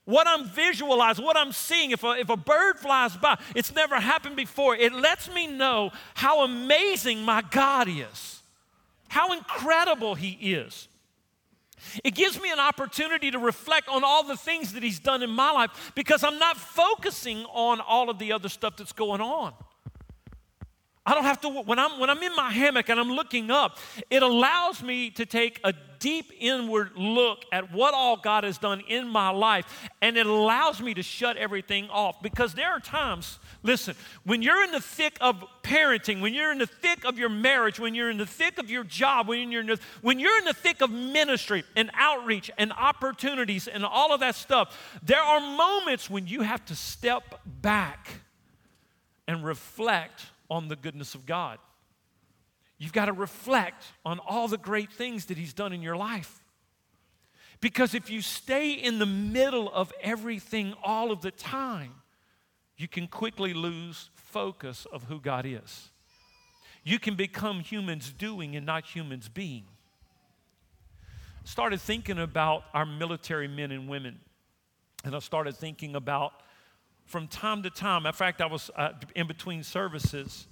What 0.06 0.28
I'm 0.28 0.44
visualizing, 0.44 1.24
what 1.24 1.36
I'm 1.36 1.50
seeing, 1.50 1.90
if 1.90 2.04
a, 2.04 2.12
if 2.12 2.30
a 2.30 2.36
bird 2.36 2.78
flies 2.78 3.16
by, 3.16 3.38
it's 3.56 3.74
never 3.74 3.96
happened 3.96 4.36
before. 4.36 4.76
It 4.76 4.92
lets 4.92 5.28
me 5.28 5.48
know 5.48 5.90
how 6.14 6.44
amazing 6.44 7.22
my 7.22 7.42
God 7.42 7.88
is, 7.88 8.42
how 9.08 9.32
incredible 9.32 10.14
He 10.14 10.30
is. 10.30 10.86
It 12.04 12.14
gives 12.14 12.40
me 12.40 12.52
an 12.52 12.60
opportunity 12.60 13.32
to 13.32 13.38
reflect 13.40 13.88
on 13.88 14.04
all 14.04 14.22
the 14.22 14.36
things 14.36 14.72
that 14.74 14.82
He's 14.84 15.00
done 15.00 15.24
in 15.24 15.30
my 15.30 15.50
life 15.50 15.92
because 15.96 16.22
I'm 16.22 16.38
not 16.38 16.56
focusing 16.56 17.44
on 17.46 17.80
all 17.80 18.08
of 18.08 18.20
the 18.20 18.30
other 18.32 18.48
stuff 18.48 18.76
that's 18.76 18.92
going 18.92 19.20
on. 19.20 19.54
I 21.06 21.14
don't 21.14 21.22
have 21.22 21.40
to, 21.42 21.48
when 21.48 21.78
I'm, 21.78 22.00
when 22.00 22.10
I'm 22.10 22.20
in 22.20 22.34
my 22.34 22.50
hammock 22.50 22.88
and 22.88 22.98
I'm 22.98 23.12
looking 23.12 23.48
up, 23.48 23.78
it 24.10 24.24
allows 24.24 24.82
me 24.82 25.10
to 25.10 25.24
take 25.24 25.60
a 25.62 25.72
deep 26.00 26.32
inward 26.38 26.90
look 26.96 27.44
at 27.52 27.72
what 27.72 27.94
all 27.94 28.16
God 28.16 28.42
has 28.42 28.58
done 28.58 28.82
in 28.88 29.08
my 29.08 29.30
life, 29.30 29.88
and 30.02 30.16
it 30.16 30.26
allows 30.26 30.80
me 30.80 30.94
to 30.94 31.02
shut 31.02 31.36
everything 31.36 31.88
off. 31.90 32.20
Because 32.22 32.54
there 32.54 32.70
are 32.70 32.80
times, 32.80 33.38
listen, 33.62 33.94
when 34.24 34.42
you're 34.42 34.64
in 34.64 34.72
the 34.72 34.80
thick 34.80 35.16
of 35.20 35.44
parenting, 35.62 36.20
when 36.20 36.34
you're 36.34 36.50
in 36.50 36.58
the 36.58 36.66
thick 36.66 37.04
of 37.04 37.18
your 37.18 37.28
marriage, 37.28 37.78
when 37.78 37.94
you're 37.94 38.10
in 38.10 38.18
the 38.18 38.26
thick 38.26 38.58
of 38.58 38.68
your 38.68 38.82
job, 38.82 39.28
when 39.28 39.52
you're 39.52 39.60
in 39.60 39.68
the, 39.68 39.80
when 40.02 40.18
you're 40.18 40.38
in 40.38 40.44
the 40.44 40.54
thick 40.54 40.80
of 40.80 40.90
ministry 40.90 41.62
and 41.76 41.90
outreach 41.94 42.50
and 42.58 42.72
opportunities 42.72 43.68
and 43.68 43.84
all 43.84 44.12
of 44.12 44.20
that 44.20 44.34
stuff, 44.34 44.98
there 45.04 45.22
are 45.22 45.40
moments 45.40 46.10
when 46.10 46.26
you 46.26 46.42
have 46.42 46.64
to 46.66 46.74
step 46.74 47.40
back 47.46 48.08
and 49.28 49.44
reflect 49.44 50.26
on 50.50 50.68
the 50.68 50.76
goodness 50.76 51.14
of 51.14 51.26
God. 51.26 51.58
You've 52.78 52.92
got 52.92 53.06
to 53.06 53.12
reflect 53.12 53.84
on 54.04 54.18
all 54.18 54.48
the 54.48 54.58
great 54.58 54.92
things 54.92 55.26
that 55.26 55.38
He's 55.38 55.54
done 55.54 55.72
in 55.72 55.82
your 55.82 55.96
life. 55.96 56.44
Because 57.60 57.94
if 57.94 58.10
you 58.10 58.20
stay 58.20 58.72
in 58.72 58.98
the 58.98 59.06
middle 59.06 59.72
of 59.72 59.92
everything 60.02 60.74
all 60.84 61.10
of 61.10 61.22
the 61.22 61.30
time, 61.30 61.94
you 62.76 62.86
can 62.86 63.06
quickly 63.06 63.54
lose 63.54 64.10
focus 64.14 64.86
of 64.92 65.04
who 65.04 65.20
God 65.20 65.46
is. 65.46 65.88
You 66.84 66.98
can 66.98 67.16
become 67.16 67.60
humans 67.60 68.12
doing 68.12 68.54
and 68.54 68.66
not 68.66 68.84
humans 68.84 69.28
being. 69.28 69.64
Started 71.44 71.80
thinking 71.80 72.18
about 72.18 72.64
our 72.74 72.84
military 72.84 73.48
men 73.48 73.70
and 73.70 73.88
women, 73.88 74.18
and 75.04 75.16
I 75.16 75.20
started 75.20 75.56
thinking 75.56 75.96
about 75.96 76.32
from 77.06 77.28
time 77.28 77.62
to 77.62 77.70
time. 77.70 78.04
In 78.04 78.12
fact, 78.12 78.40
I 78.40 78.46
was 78.46 78.70
uh, 78.76 78.90
in 79.14 79.26
between 79.26 79.62
services. 79.62 80.46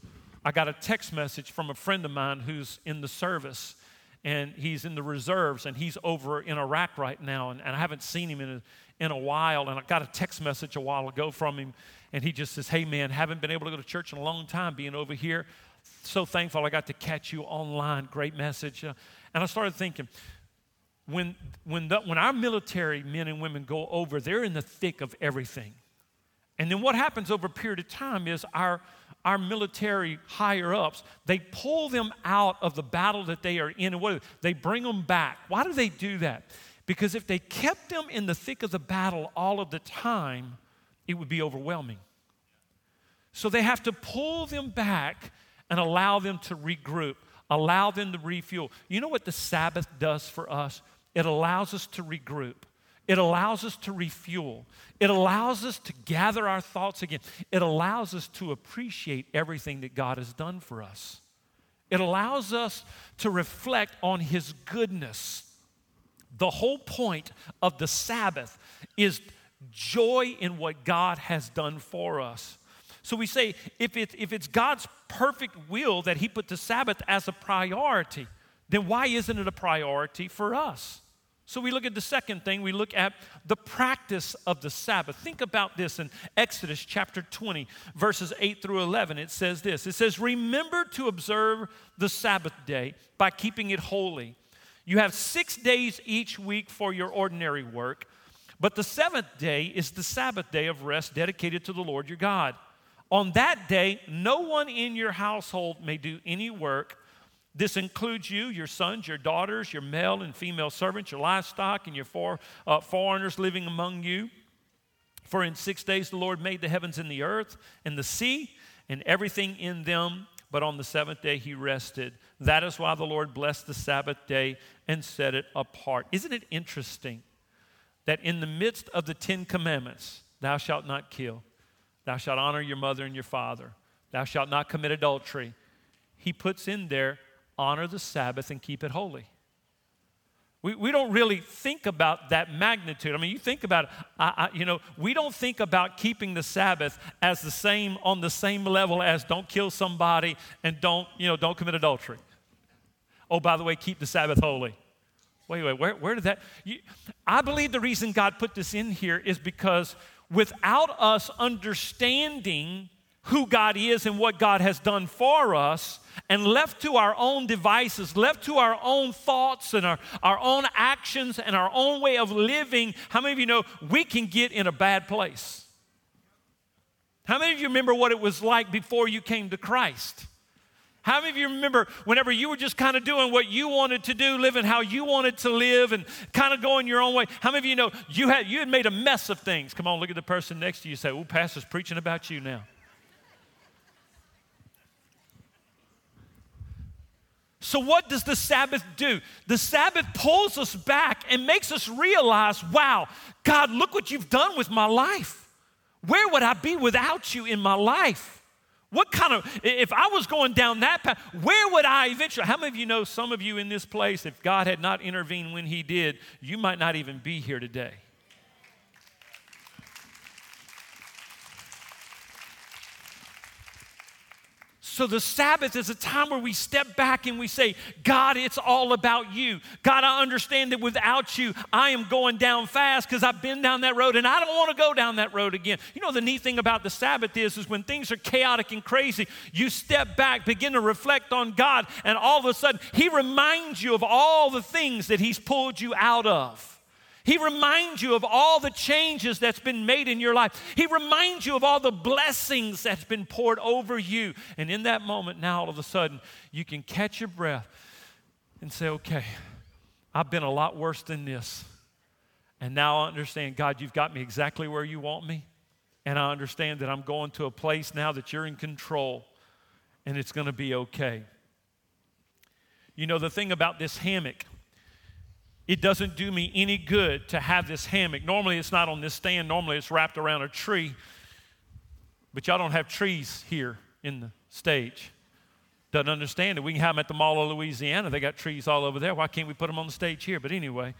I 0.44 0.52
got 0.52 0.68
a 0.68 0.72
text 0.72 1.12
message 1.12 1.50
from 1.50 1.68
a 1.68 1.74
friend 1.74 2.04
of 2.04 2.10
mine 2.10 2.40
who's 2.40 2.78
in 2.86 3.00
the 3.00 3.08
service, 3.08 3.74
and 4.24 4.52
he's 4.52 4.84
in 4.84 4.94
the 4.94 5.02
reserves, 5.02 5.66
and 5.66 5.76
he's 5.76 5.98
over 6.04 6.40
in 6.40 6.56
Iraq 6.56 6.96
right 6.96 7.20
now, 7.20 7.50
and, 7.50 7.60
and 7.60 7.74
I 7.74 7.78
haven't 7.78 8.02
seen 8.02 8.28
him 8.28 8.40
in 8.40 8.48
a, 8.48 8.62
in 9.04 9.10
a 9.10 9.16
while. 9.16 9.68
And 9.68 9.78
I 9.78 9.82
got 9.82 10.02
a 10.02 10.06
text 10.06 10.40
message 10.40 10.76
a 10.76 10.80
while 10.80 11.08
ago 11.08 11.30
from 11.30 11.58
him, 11.58 11.74
and 12.12 12.22
he 12.22 12.32
just 12.32 12.52
says, 12.52 12.68
Hey, 12.68 12.84
man, 12.84 13.10
haven't 13.10 13.40
been 13.40 13.50
able 13.50 13.66
to 13.66 13.70
go 13.70 13.76
to 13.76 13.82
church 13.82 14.12
in 14.12 14.18
a 14.18 14.22
long 14.22 14.46
time 14.46 14.74
being 14.74 14.94
over 14.94 15.14
here. 15.14 15.46
So 16.02 16.24
thankful 16.24 16.64
I 16.64 16.70
got 16.70 16.86
to 16.86 16.92
catch 16.92 17.32
you 17.32 17.42
online. 17.42 18.08
Great 18.10 18.36
message. 18.36 18.84
Uh, 18.84 18.94
and 19.34 19.42
I 19.42 19.46
started 19.46 19.74
thinking, 19.74 20.08
when, 21.06 21.34
when, 21.64 21.88
the, 21.88 22.00
when 22.00 22.16
our 22.16 22.32
military 22.32 23.02
men 23.02 23.28
and 23.28 23.40
women 23.40 23.64
go 23.64 23.86
over, 23.88 24.20
they're 24.20 24.44
in 24.44 24.54
the 24.54 24.62
thick 24.62 25.00
of 25.00 25.14
everything. 25.20 25.74
And 26.58 26.70
then 26.70 26.80
what 26.80 26.94
happens 26.94 27.30
over 27.30 27.46
a 27.46 27.50
period 27.50 27.80
of 27.80 27.88
time 27.88 28.28
is 28.28 28.44
our, 28.54 28.80
our 29.24 29.38
military 29.38 30.18
higher 30.26 30.74
ups, 30.74 31.02
they 31.26 31.38
pull 31.38 31.88
them 31.88 32.12
out 32.24 32.56
of 32.62 32.74
the 32.74 32.82
battle 32.82 33.24
that 33.24 33.42
they 33.42 33.58
are 33.58 33.70
in 33.70 33.94
and 33.94 34.00
what 34.00 34.22
they 34.40 34.52
bring 34.52 34.84
them 34.84 35.02
back. 35.02 35.38
Why 35.48 35.64
do 35.64 35.72
they 35.72 35.88
do 35.88 36.18
that? 36.18 36.44
Because 36.86 37.14
if 37.14 37.26
they 37.26 37.38
kept 37.38 37.88
them 37.88 38.04
in 38.10 38.26
the 38.26 38.34
thick 38.34 38.62
of 38.62 38.70
the 38.70 38.78
battle 38.78 39.32
all 39.36 39.60
of 39.60 39.70
the 39.70 39.78
time, 39.80 40.58
it 41.06 41.14
would 41.14 41.28
be 41.28 41.42
overwhelming. 41.42 41.98
So 43.32 43.48
they 43.48 43.62
have 43.62 43.82
to 43.84 43.92
pull 43.92 44.46
them 44.46 44.70
back 44.70 45.32
and 45.70 45.80
allow 45.80 46.20
them 46.20 46.38
to 46.44 46.56
regroup, 46.56 47.16
allow 47.50 47.90
them 47.90 48.12
to 48.12 48.18
refuel. 48.18 48.70
You 48.88 49.00
know 49.00 49.08
what 49.08 49.24
the 49.24 49.32
Sabbath 49.32 49.88
does 49.98 50.28
for 50.28 50.50
us? 50.50 50.82
It 51.14 51.26
allows 51.26 51.74
us 51.74 51.86
to 51.88 52.04
regroup. 52.04 52.54
It 53.06 53.18
allows 53.18 53.64
us 53.64 53.76
to 53.78 53.92
refuel. 53.92 54.66
It 55.04 55.10
allows 55.10 55.66
us 55.66 55.78
to 55.80 55.92
gather 56.06 56.48
our 56.48 56.62
thoughts 56.62 57.02
again. 57.02 57.18
It 57.52 57.60
allows 57.60 58.14
us 58.14 58.26
to 58.28 58.52
appreciate 58.52 59.26
everything 59.34 59.82
that 59.82 59.94
God 59.94 60.16
has 60.16 60.32
done 60.32 60.60
for 60.60 60.82
us. 60.82 61.20
It 61.90 62.00
allows 62.00 62.54
us 62.54 62.82
to 63.18 63.28
reflect 63.28 63.96
on 64.02 64.20
His 64.20 64.54
goodness. 64.64 65.42
The 66.38 66.48
whole 66.48 66.78
point 66.78 67.32
of 67.60 67.76
the 67.76 67.86
Sabbath 67.86 68.56
is 68.96 69.20
joy 69.70 70.38
in 70.40 70.56
what 70.56 70.86
God 70.86 71.18
has 71.18 71.50
done 71.50 71.80
for 71.80 72.22
us. 72.22 72.56
So 73.02 73.14
we 73.14 73.26
say 73.26 73.56
if, 73.78 73.98
it, 73.98 74.14
if 74.16 74.32
it's 74.32 74.46
God's 74.46 74.88
perfect 75.08 75.68
will 75.68 76.00
that 76.00 76.16
He 76.16 76.30
put 76.30 76.48
the 76.48 76.56
Sabbath 76.56 77.02
as 77.06 77.28
a 77.28 77.32
priority, 77.32 78.26
then 78.70 78.88
why 78.88 79.08
isn't 79.08 79.38
it 79.38 79.46
a 79.46 79.52
priority 79.52 80.28
for 80.28 80.54
us? 80.54 81.02
So 81.46 81.60
we 81.60 81.70
look 81.70 81.84
at 81.84 81.94
the 81.94 82.00
second 82.00 82.44
thing, 82.44 82.62
we 82.62 82.72
look 82.72 82.94
at 82.94 83.12
the 83.44 83.56
practice 83.56 84.34
of 84.46 84.62
the 84.62 84.70
Sabbath. 84.70 85.16
Think 85.16 85.42
about 85.42 85.76
this 85.76 85.98
in 85.98 86.10
Exodus 86.36 86.82
chapter 86.82 87.20
20, 87.20 87.68
verses 87.94 88.32
8 88.38 88.62
through 88.62 88.82
11. 88.82 89.18
It 89.18 89.30
says 89.30 89.62
this 89.62 89.86
It 89.86 89.92
says, 89.92 90.18
Remember 90.18 90.84
to 90.92 91.08
observe 91.08 91.68
the 91.98 92.08
Sabbath 92.08 92.54
day 92.66 92.94
by 93.18 93.30
keeping 93.30 93.70
it 93.70 93.78
holy. 93.78 94.36
You 94.86 94.98
have 94.98 95.14
six 95.14 95.56
days 95.56 96.00
each 96.04 96.38
week 96.38 96.70
for 96.70 96.92
your 96.92 97.08
ordinary 97.08 97.62
work 97.62 98.06
but 98.60 98.76
the 98.76 98.82
seventh 98.82 99.26
day 99.38 99.64
is 99.64 99.90
the 99.90 100.02
Sabbath 100.02 100.50
day 100.50 100.68
of 100.68 100.84
rest 100.84 101.14
dedicated 101.14 101.64
to 101.66 101.72
the 101.72 101.82
Lord 101.82 102.08
your 102.08 102.16
God. 102.16 102.54
On 103.10 103.32
that 103.32 103.68
day, 103.68 104.00
no 104.08 104.40
one 104.40 104.68
in 104.68 104.96
your 104.96 105.12
household 105.12 105.84
may 105.84 105.96
do 105.96 106.18
any 106.24 106.50
work. 106.50 106.96
This 107.54 107.76
includes 107.76 108.30
you, 108.30 108.46
your 108.46 108.66
sons, 108.66 109.06
your 109.06 109.18
daughters, 109.18 109.72
your 109.72 109.82
male 109.82 110.22
and 110.22 110.34
female 110.34 110.70
servants, 110.70 111.12
your 111.12 111.20
livestock, 111.20 111.86
and 111.86 111.94
your 111.94 112.04
four, 112.04 112.40
uh, 112.66 112.80
foreigners 112.80 113.38
living 113.38 113.66
among 113.66 114.02
you. 114.02 114.28
For 115.22 115.44
in 115.44 115.54
six 115.54 115.84
days 115.84 116.10
the 116.10 116.16
Lord 116.16 116.40
made 116.40 116.60
the 116.60 116.68
heavens 116.68 116.98
and 116.98 117.10
the 117.10 117.22
earth 117.22 117.56
and 117.84 117.96
the 117.96 118.02
sea 118.02 118.50
and 118.88 119.02
everything 119.06 119.56
in 119.56 119.84
them, 119.84 120.26
but 120.50 120.62
on 120.62 120.76
the 120.76 120.84
seventh 120.84 121.22
day 121.22 121.38
he 121.38 121.54
rested. 121.54 122.14
That 122.40 122.64
is 122.64 122.78
why 122.78 122.94
the 122.94 123.04
Lord 123.04 123.32
blessed 123.32 123.66
the 123.66 123.74
Sabbath 123.74 124.18
day 124.26 124.58
and 124.88 125.04
set 125.04 125.34
it 125.34 125.46
apart. 125.54 126.06
Isn't 126.12 126.32
it 126.32 126.44
interesting? 126.50 127.22
that 128.06 128.20
in 128.22 128.40
the 128.40 128.46
midst 128.46 128.88
of 128.90 129.06
the 129.06 129.14
Ten 129.14 129.44
Commandments, 129.44 130.24
thou 130.40 130.56
shalt 130.56 130.86
not 130.86 131.10
kill, 131.10 131.42
thou 132.04 132.16
shalt 132.16 132.38
honor 132.38 132.60
your 132.60 132.76
mother 132.76 133.04
and 133.04 133.14
your 133.14 133.24
father, 133.24 133.72
thou 134.10 134.24
shalt 134.24 134.48
not 134.48 134.68
commit 134.68 134.90
adultery, 134.90 135.54
he 136.16 136.32
puts 136.32 136.68
in 136.68 136.88
there, 136.88 137.18
honor 137.58 137.86
the 137.86 137.98
Sabbath 137.98 138.50
and 138.50 138.60
keep 138.60 138.82
it 138.84 138.90
holy. 138.90 139.26
We, 140.62 140.74
we 140.74 140.92
don't 140.92 141.12
really 141.12 141.40
think 141.40 141.84
about 141.84 142.30
that 142.30 142.50
magnitude. 142.50 143.14
I 143.14 143.18
mean, 143.18 143.30
you 143.30 143.38
think 143.38 143.64
about 143.64 143.90
I, 144.18 144.48
I, 144.52 144.56
you 144.56 144.64
know, 144.64 144.80
we 144.96 145.12
don't 145.12 145.34
think 145.34 145.60
about 145.60 145.98
keeping 145.98 146.32
the 146.32 146.42
Sabbath 146.42 146.98
as 147.20 147.42
the 147.42 147.50
same, 147.50 147.98
on 148.02 148.22
the 148.22 148.30
same 148.30 148.64
level 148.64 149.02
as 149.02 149.24
don't 149.24 149.46
kill 149.46 149.70
somebody 149.70 150.36
and 150.62 150.80
don't, 150.80 151.06
you 151.18 151.26
know, 151.26 151.36
don't 151.36 151.56
commit 151.56 151.74
adultery. 151.74 152.16
Oh, 153.30 153.40
by 153.40 153.58
the 153.58 153.62
way, 153.62 153.76
keep 153.76 153.98
the 153.98 154.06
Sabbath 154.06 154.38
holy. 154.40 154.74
Wait, 155.48 155.62
wait, 155.62 155.78
where, 155.78 155.94
where 155.96 156.14
did 156.14 156.24
that? 156.24 156.38
You, 156.64 156.78
I 157.26 157.42
believe 157.42 157.70
the 157.70 157.80
reason 157.80 158.12
God 158.12 158.38
put 158.38 158.54
this 158.54 158.72
in 158.72 158.90
here 158.90 159.18
is 159.18 159.38
because 159.38 159.96
without 160.30 160.96
us 160.98 161.28
understanding 161.38 162.88
who 163.24 163.46
God 163.46 163.76
is 163.76 164.06
and 164.06 164.18
what 164.18 164.38
God 164.38 164.60
has 164.60 164.78
done 164.78 165.06
for 165.06 165.54
us, 165.54 166.00
and 166.28 166.46
left 166.46 166.82
to 166.82 166.96
our 166.96 167.14
own 167.18 167.46
devices, 167.46 168.16
left 168.16 168.44
to 168.44 168.56
our 168.56 168.78
own 168.82 169.12
thoughts 169.12 169.74
and 169.74 169.84
our, 169.84 169.98
our 170.22 170.38
own 170.38 170.64
actions 170.74 171.38
and 171.38 171.56
our 171.56 171.70
own 171.74 172.00
way 172.00 172.18
of 172.18 172.30
living, 172.30 172.94
how 173.08 173.20
many 173.20 173.32
of 173.32 173.38
you 173.38 173.46
know 173.46 173.64
we 173.90 174.04
can 174.04 174.26
get 174.26 174.52
in 174.52 174.66
a 174.66 174.72
bad 174.72 175.08
place? 175.08 175.64
How 177.24 177.38
many 177.38 177.54
of 177.54 177.60
you 177.60 177.68
remember 177.68 177.94
what 177.94 178.12
it 178.12 178.20
was 178.20 178.42
like 178.42 178.70
before 178.70 179.08
you 179.08 179.20
came 179.20 179.50
to 179.50 179.56
Christ? 179.56 180.26
How 181.00 181.20
many 181.20 181.30
of 181.30 181.36
you 181.36 181.48
remember 181.48 181.86
whenever 182.04 182.32
you 182.32 182.48
were 182.48 182.56
just 182.56 182.76
kind 182.78 182.96
of 182.96 183.04
doing 183.04 183.30
what 183.30 183.48
you 183.48 183.68
wanted 183.68 184.04
to 184.04 184.14
do, 184.14 184.38
living 184.38 184.64
how 184.64 184.80
you 184.80 185.04
wanted 185.04 185.36
to 185.38 185.50
live, 185.50 185.92
and 185.92 186.04
kind 186.32 186.54
of 186.54 186.62
going 186.62 186.86
your 186.86 187.02
own 187.02 187.14
way? 187.14 187.26
How 187.40 187.50
many 187.50 187.58
of 187.58 187.64
you 187.66 187.76
know 187.76 187.90
you 188.08 188.28
had, 188.28 188.46
you 188.46 188.58
had 188.58 188.68
made 188.68 188.86
a 188.86 188.90
mess 188.90 189.28
of 189.28 189.40
things? 189.40 189.74
Come 189.74 189.86
on, 189.86 190.00
look 190.00 190.08
at 190.08 190.16
the 190.16 190.22
person 190.22 190.58
next 190.58 190.80
to 190.82 190.88
you 190.88 190.96
say, 190.96 191.10
Oh, 191.10 191.24
Pastor's 191.24 191.66
preaching 191.66 191.98
about 191.98 192.30
you 192.30 192.40
now. 192.40 192.64
So, 197.64 197.78
what 197.78 198.10
does 198.10 198.24
the 198.24 198.36
Sabbath 198.36 198.84
do? 198.98 199.22
The 199.46 199.56
Sabbath 199.56 200.04
pulls 200.12 200.58
us 200.58 200.76
back 200.76 201.24
and 201.30 201.46
makes 201.46 201.72
us 201.72 201.88
realize 201.88 202.62
wow, 202.62 203.08
God, 203.42 203.70
look 203.70 203.94
what 203.94 204.10
you've 204.10 204.28
done 204.28 204.58
with 204.58 204.68
my 204.68 204.84
life. 204.84 205.48
Where 206.06 206.28
would 206.28 206.42
I 206.42 206.52
be 206.52 206.76
without 206.76 207.34
you 207.34 207.46
in 207.46 207.58
my 207.58 207.72
life? 207.72 208.42
What 208.90 209.10
kind 209.10 209.32
of, 209.32 209.60
if 209.64 209.94
I 209.94 210.08
was 210.08 210.26
going 210.26 210.52
down 210.52 210.80
that 210.80 211.02
path, 211.02 211.18
where 211.40 211.72
would 211.72 211.86
I 211.86 212.08
eventually? 212.08 212.46
How 212.46 212.58
many 212.58 212.68
of 212.68 212.76
you 212.76 212.84
know 212.84 213.02
some 213.02 213.32
of 213.32 213.40
you 213.40 213.56
in 213.56 213.70
this 213.70 213.86
place, 213.86 214.26
if 214.26 214.42
God 214.42 214.66
had 214.66 214.80
not 214.80 215.00
intervened 215.00 215.54
when 215.54 215.64
He 215.64 215.82
did, 215.82 216.18
you 216.42 216.58
might 216.58 216.78
not 216.78 216.96
even 216.96 217.18
be 217.18 217.40
here 217.40 217.60
today? 217.60 217.94
So 224.94 225.08
the 225.08 225.18
Sabbath 225.18 225.74
is 225.74 225.90
a 225.90 225.94
time 225.96 226.30
where 226.30 226.38
we 226.38 226.52
step 226.52 226.94
back 226.94 227.26
and 227.26 227.36
we 227.36 227.48
say, 227.48 227.74
God, 228.04 228.36
it's 228.36 228.58
all 228.58 228.92
about 228.92 229.32
you. 229.32 229.58
God, 229.82 230.04
I 230.04 230.22
understand 230.22 230.70
that 230.70 230.78
without 230.78 231.36
you, 231.36 231.52
I 231.72 231.90
am 231.90 232.06
going 232.08 232.36
down 232.36 232.68
fast 232.68 233.08
because 233.08 233.24
I've 233.24 233.42
been 233.42 233.60
down 233.60 233.80
that 233.80 233.96
road 233.96 234.14
and 234.14 234.24
I 234.24 234.38
don't 234.38 234.54
want 234.54 234.70
to 234.70 234.80
go 234.80 234.94
down 234.94 235.16
that 235.16 235.34
road 235.34 235.52
again. 235.52 235.78
You 235.96 236.00
know, 236.00 236.12
the 236.12 236.20
neat 236.20 236.42
thing 236.42 236.60
about 236.60 236.84
the 236.84 236.90
Sabbath 236.90 237.36
is, 237.36 237.58
is 237.58 237.68
when 237.68 237.82
things 237.82 238.12
are 238.12 238.16
chaotic 238.16 238.70
and 238.70 238.84
crazy, 238.84 239.26
you 239.52 239.68
step 239.68 240.16
back, 240.16 240.46
begin 240.46 240.74
to 240.74 240.80
reflect 240.80 241.32
on 241.32 241.54
God, 241.54 241.88
and 242.04 242.16
all 242.16 242.38
of 242.38 242.44
a 242.44 242.54
sudden, 242.54 242.80
He 242.92 243.08
reminds 243.08 243.82
you 243.82 243.96
of 243.96 244.04
all 244.04 244.48
the 244.48 244.62
things 244.62 245.08
that 245.08 245.18
He's 245.18 245.40
pulled 245.40 245.80
you 245.80 245.92
out 245.96 246.24
of. 246.24 246.73
He 247.24 247.38
reminds 247.38 248.02
you 248.02 248.14
of 248.14 248.22
all 248.22 248.60
the 248.60 248.70
changes 248.70 249.38
that's 249.38 249.58
been 249.58 249.86
made 249.86 250.08
in 250.08 250.20
your 250.20 250.34
life. 250.34 250.74
He 250.76 250.86
reminds 250.86 251.46
you 251.46 251.56
of 251.56 251.64
all 251.64 251.80
the 251.80 251.90
blessings 251.90 252.82
that's 252.82 253.04
been 253.04 253.24
poured 253.24 253.58
over 253.60 253.98
you. 253.98 254.34
And 254.58 254.70
in 254.70 254.82
that 254.82 255.00
moment, 255.00 255.40
now 255.40 255.60
all 255.60 255.70
of 255.70 255.78
a 255.78 255.82
sudden, 255.82 256.20
you 256.52 256.66
can 256.66 256.82
catch 256.82 257.20
your 257.20 257.28
breath 257.28 257.66
and 258.60 258.70
say, 258.70 258.88
okay, 258.88 259.24
I've 260.14 260.30
been 260.30 260.42
a 260.42 260.50
lot 260.50 260.76
worse 260.76 261.02
than 261.02 261.24
this. 261.24 261.64
And 262.60 262.74
now 262.74 263.04
I 263.04 263.08
understand, 263.08 263.56
God, 263.56 263.80
you've 263.80 263.94
got 263.94 264.14
me 264.14 264.20
exactly 264.20 264.68
where 264.68 264.84
you 264.84 265.00
want 265.00 265.26
me. 265.26 265.46
And 266.04 266.18
I 266.18 266.30
understand 266.30 266.80
that 266.80 266.90
I'm 266.90 267.02
going 267.02 267.30
to 267.32 267.46
a 267.46 267.50
place 267.50 267.94
now 267.94 268.12
that 268.12 268.34
you're 268.34 268.44
in 268.44 268.56
control 268.56 269.24
and 270.04 270.18
it's 270.18 270.32
going 270.32 270.46
to 270.46 270.52
be 270.52 270.74
okay. 270.74 271.22
You 272.94 273.06
know, 273.06 273.18
the 273.18 273.30
thing 273.30 273.50
about 273.50 273.78
this 273.78 273.96
hammock 273.96 274.44
it 275.66 275.80
doesn't 275.80 276.16
do 276.16 276.30
me 276.30 276.52
any 276.54 276.76
good 276.76 277.28
to 277.28 277.40
have 277.40 277.66
this 277.66 277.86
hammock. 277.86 278.24
Normally, 278.24 278.58
it's 278.58 278.72
not 278.72 278.88
on 278.88 279.00
this 279.00 279.14
stand, 279.14 279.48
normally, 279.48 279.78
it's 279.78 279.90
wrapped 279.90 280.18
around 280.18 280.42
a 280.42 280.48
tree. 280.48 280.94
But 282.34 282.46
y'all 282.46 282.58
don't 282.58 282.72
have 282.72 282.88
trees 282.88 283.44
here 283.48 283.78
in 284.02 284.20
the 284.20 284.30
stage. 284.50 285.12
Doesn't 285.92 286.08
understand 286.08 286.58
it. 286.58 286.62
We 286.62 286.72
can 286.72 286.80
have 286.80 286.96
them 286.96 286.98
at 286.98 287.08
the 287.08 287.14
Mall 287.14 287.40
of 287.42 287.56
Louisiana. 287.56 288.10
They 288.10 288.20
got 288.20 288.36
trees 288.36 288.66
all 288.66 288.84
over 288.84 288.98
there. 288.98 289.14
Why 289.14 289.28
can't 289.28 289.46
we 289.46 289.54
put 289.54 289.68
them 289.68 289.78
on 289.78 289.86
the 289.86 289.92
stage 289.92 290.24
here? 290.24 290.40
But 290.40 290.50
anyway, 290.50 290.94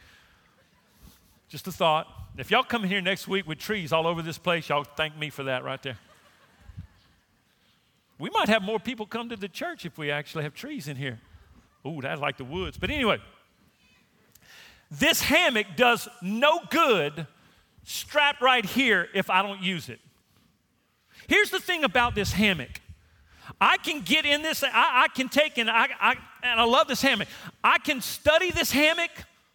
just 1.49 1.67
a 1.67 1.73
thought. 1.73 2.07
If 2.39 2.51
y'all 2.51 2.63
come 2.63 2.85
in 2.85 2.89
here 2.89 3.01
next 3.01 3.29
week 3.29 3.47
with 3.47 3.59
trees 3.59 3.93
all 3.93 4.07
over 4.07 4.23
this 4.23 4.39
place, 4.39 4.69
y'all 4.69 4.85
thank 4.85 5.17
me 5.19 5.31
for 5.31 5.43
that 5.45 5.65
right 5.65 5.83
there. 5.83 5.99
We 8.19 8.31
might 8.31 8.49
have 8.49 8.63
more 8.63 8.79
people 8.79 9.07
come 9.07 9.29
to 9.31 9.37
the 9.37 9.49
church 9.49 9.85
if 9.85 9.99
we 9.99 10.11
actually 10.11 10.45
have 10.45 10.55
trees 10.55 10.87
in 10.87 10.97
here. 10.97 11.21
Ooh, 11.87 12.01
that's 12.01 12.21
like 12.21 12.37
the 12.37 12.45
woods. 12.45 12.79
But 12.79 12.91
anyway, 12.91 13.19
this 14.99 15.23
hammock 15.23 15.67
does 15.77 16.09
no 16.23 16.61
good 16.71 17.27
strapped 17.85 18.41
right 18.41 18.65
here 18.65 19.09
if 19.15 19.31
I 19.31 19.43
don't 19.43 19.63
use 19.63 19.89
it. 19.89 20.01
Here's 21.29 21.51
the 21.51 21.61
thing 21.61 21.85
about 21.85 22.15
this 22.15 22.33
hammock. 22.33 22.81
I 23.61 23.77
can 23.79 24.01
get 24.01 24.25
in 24.25 24.43
this, 24.43 24.63
I, 24.63 25.05
I 25.05 25.09
can 25.15 25.29
take 25.29 25.59
and 25.59 25.71
I, 25.71 25.89
I, 26.01 26.17
and 26.43 26.61
I 26.61 26.65
love 26.65 26.89
this 26.89 27.03
hammock. 27.03 27.29
I 27.63 27.79
can 27.79 28.01
study 28.01 28.51
this 28.51 28.71
hammock. 28.71 29.11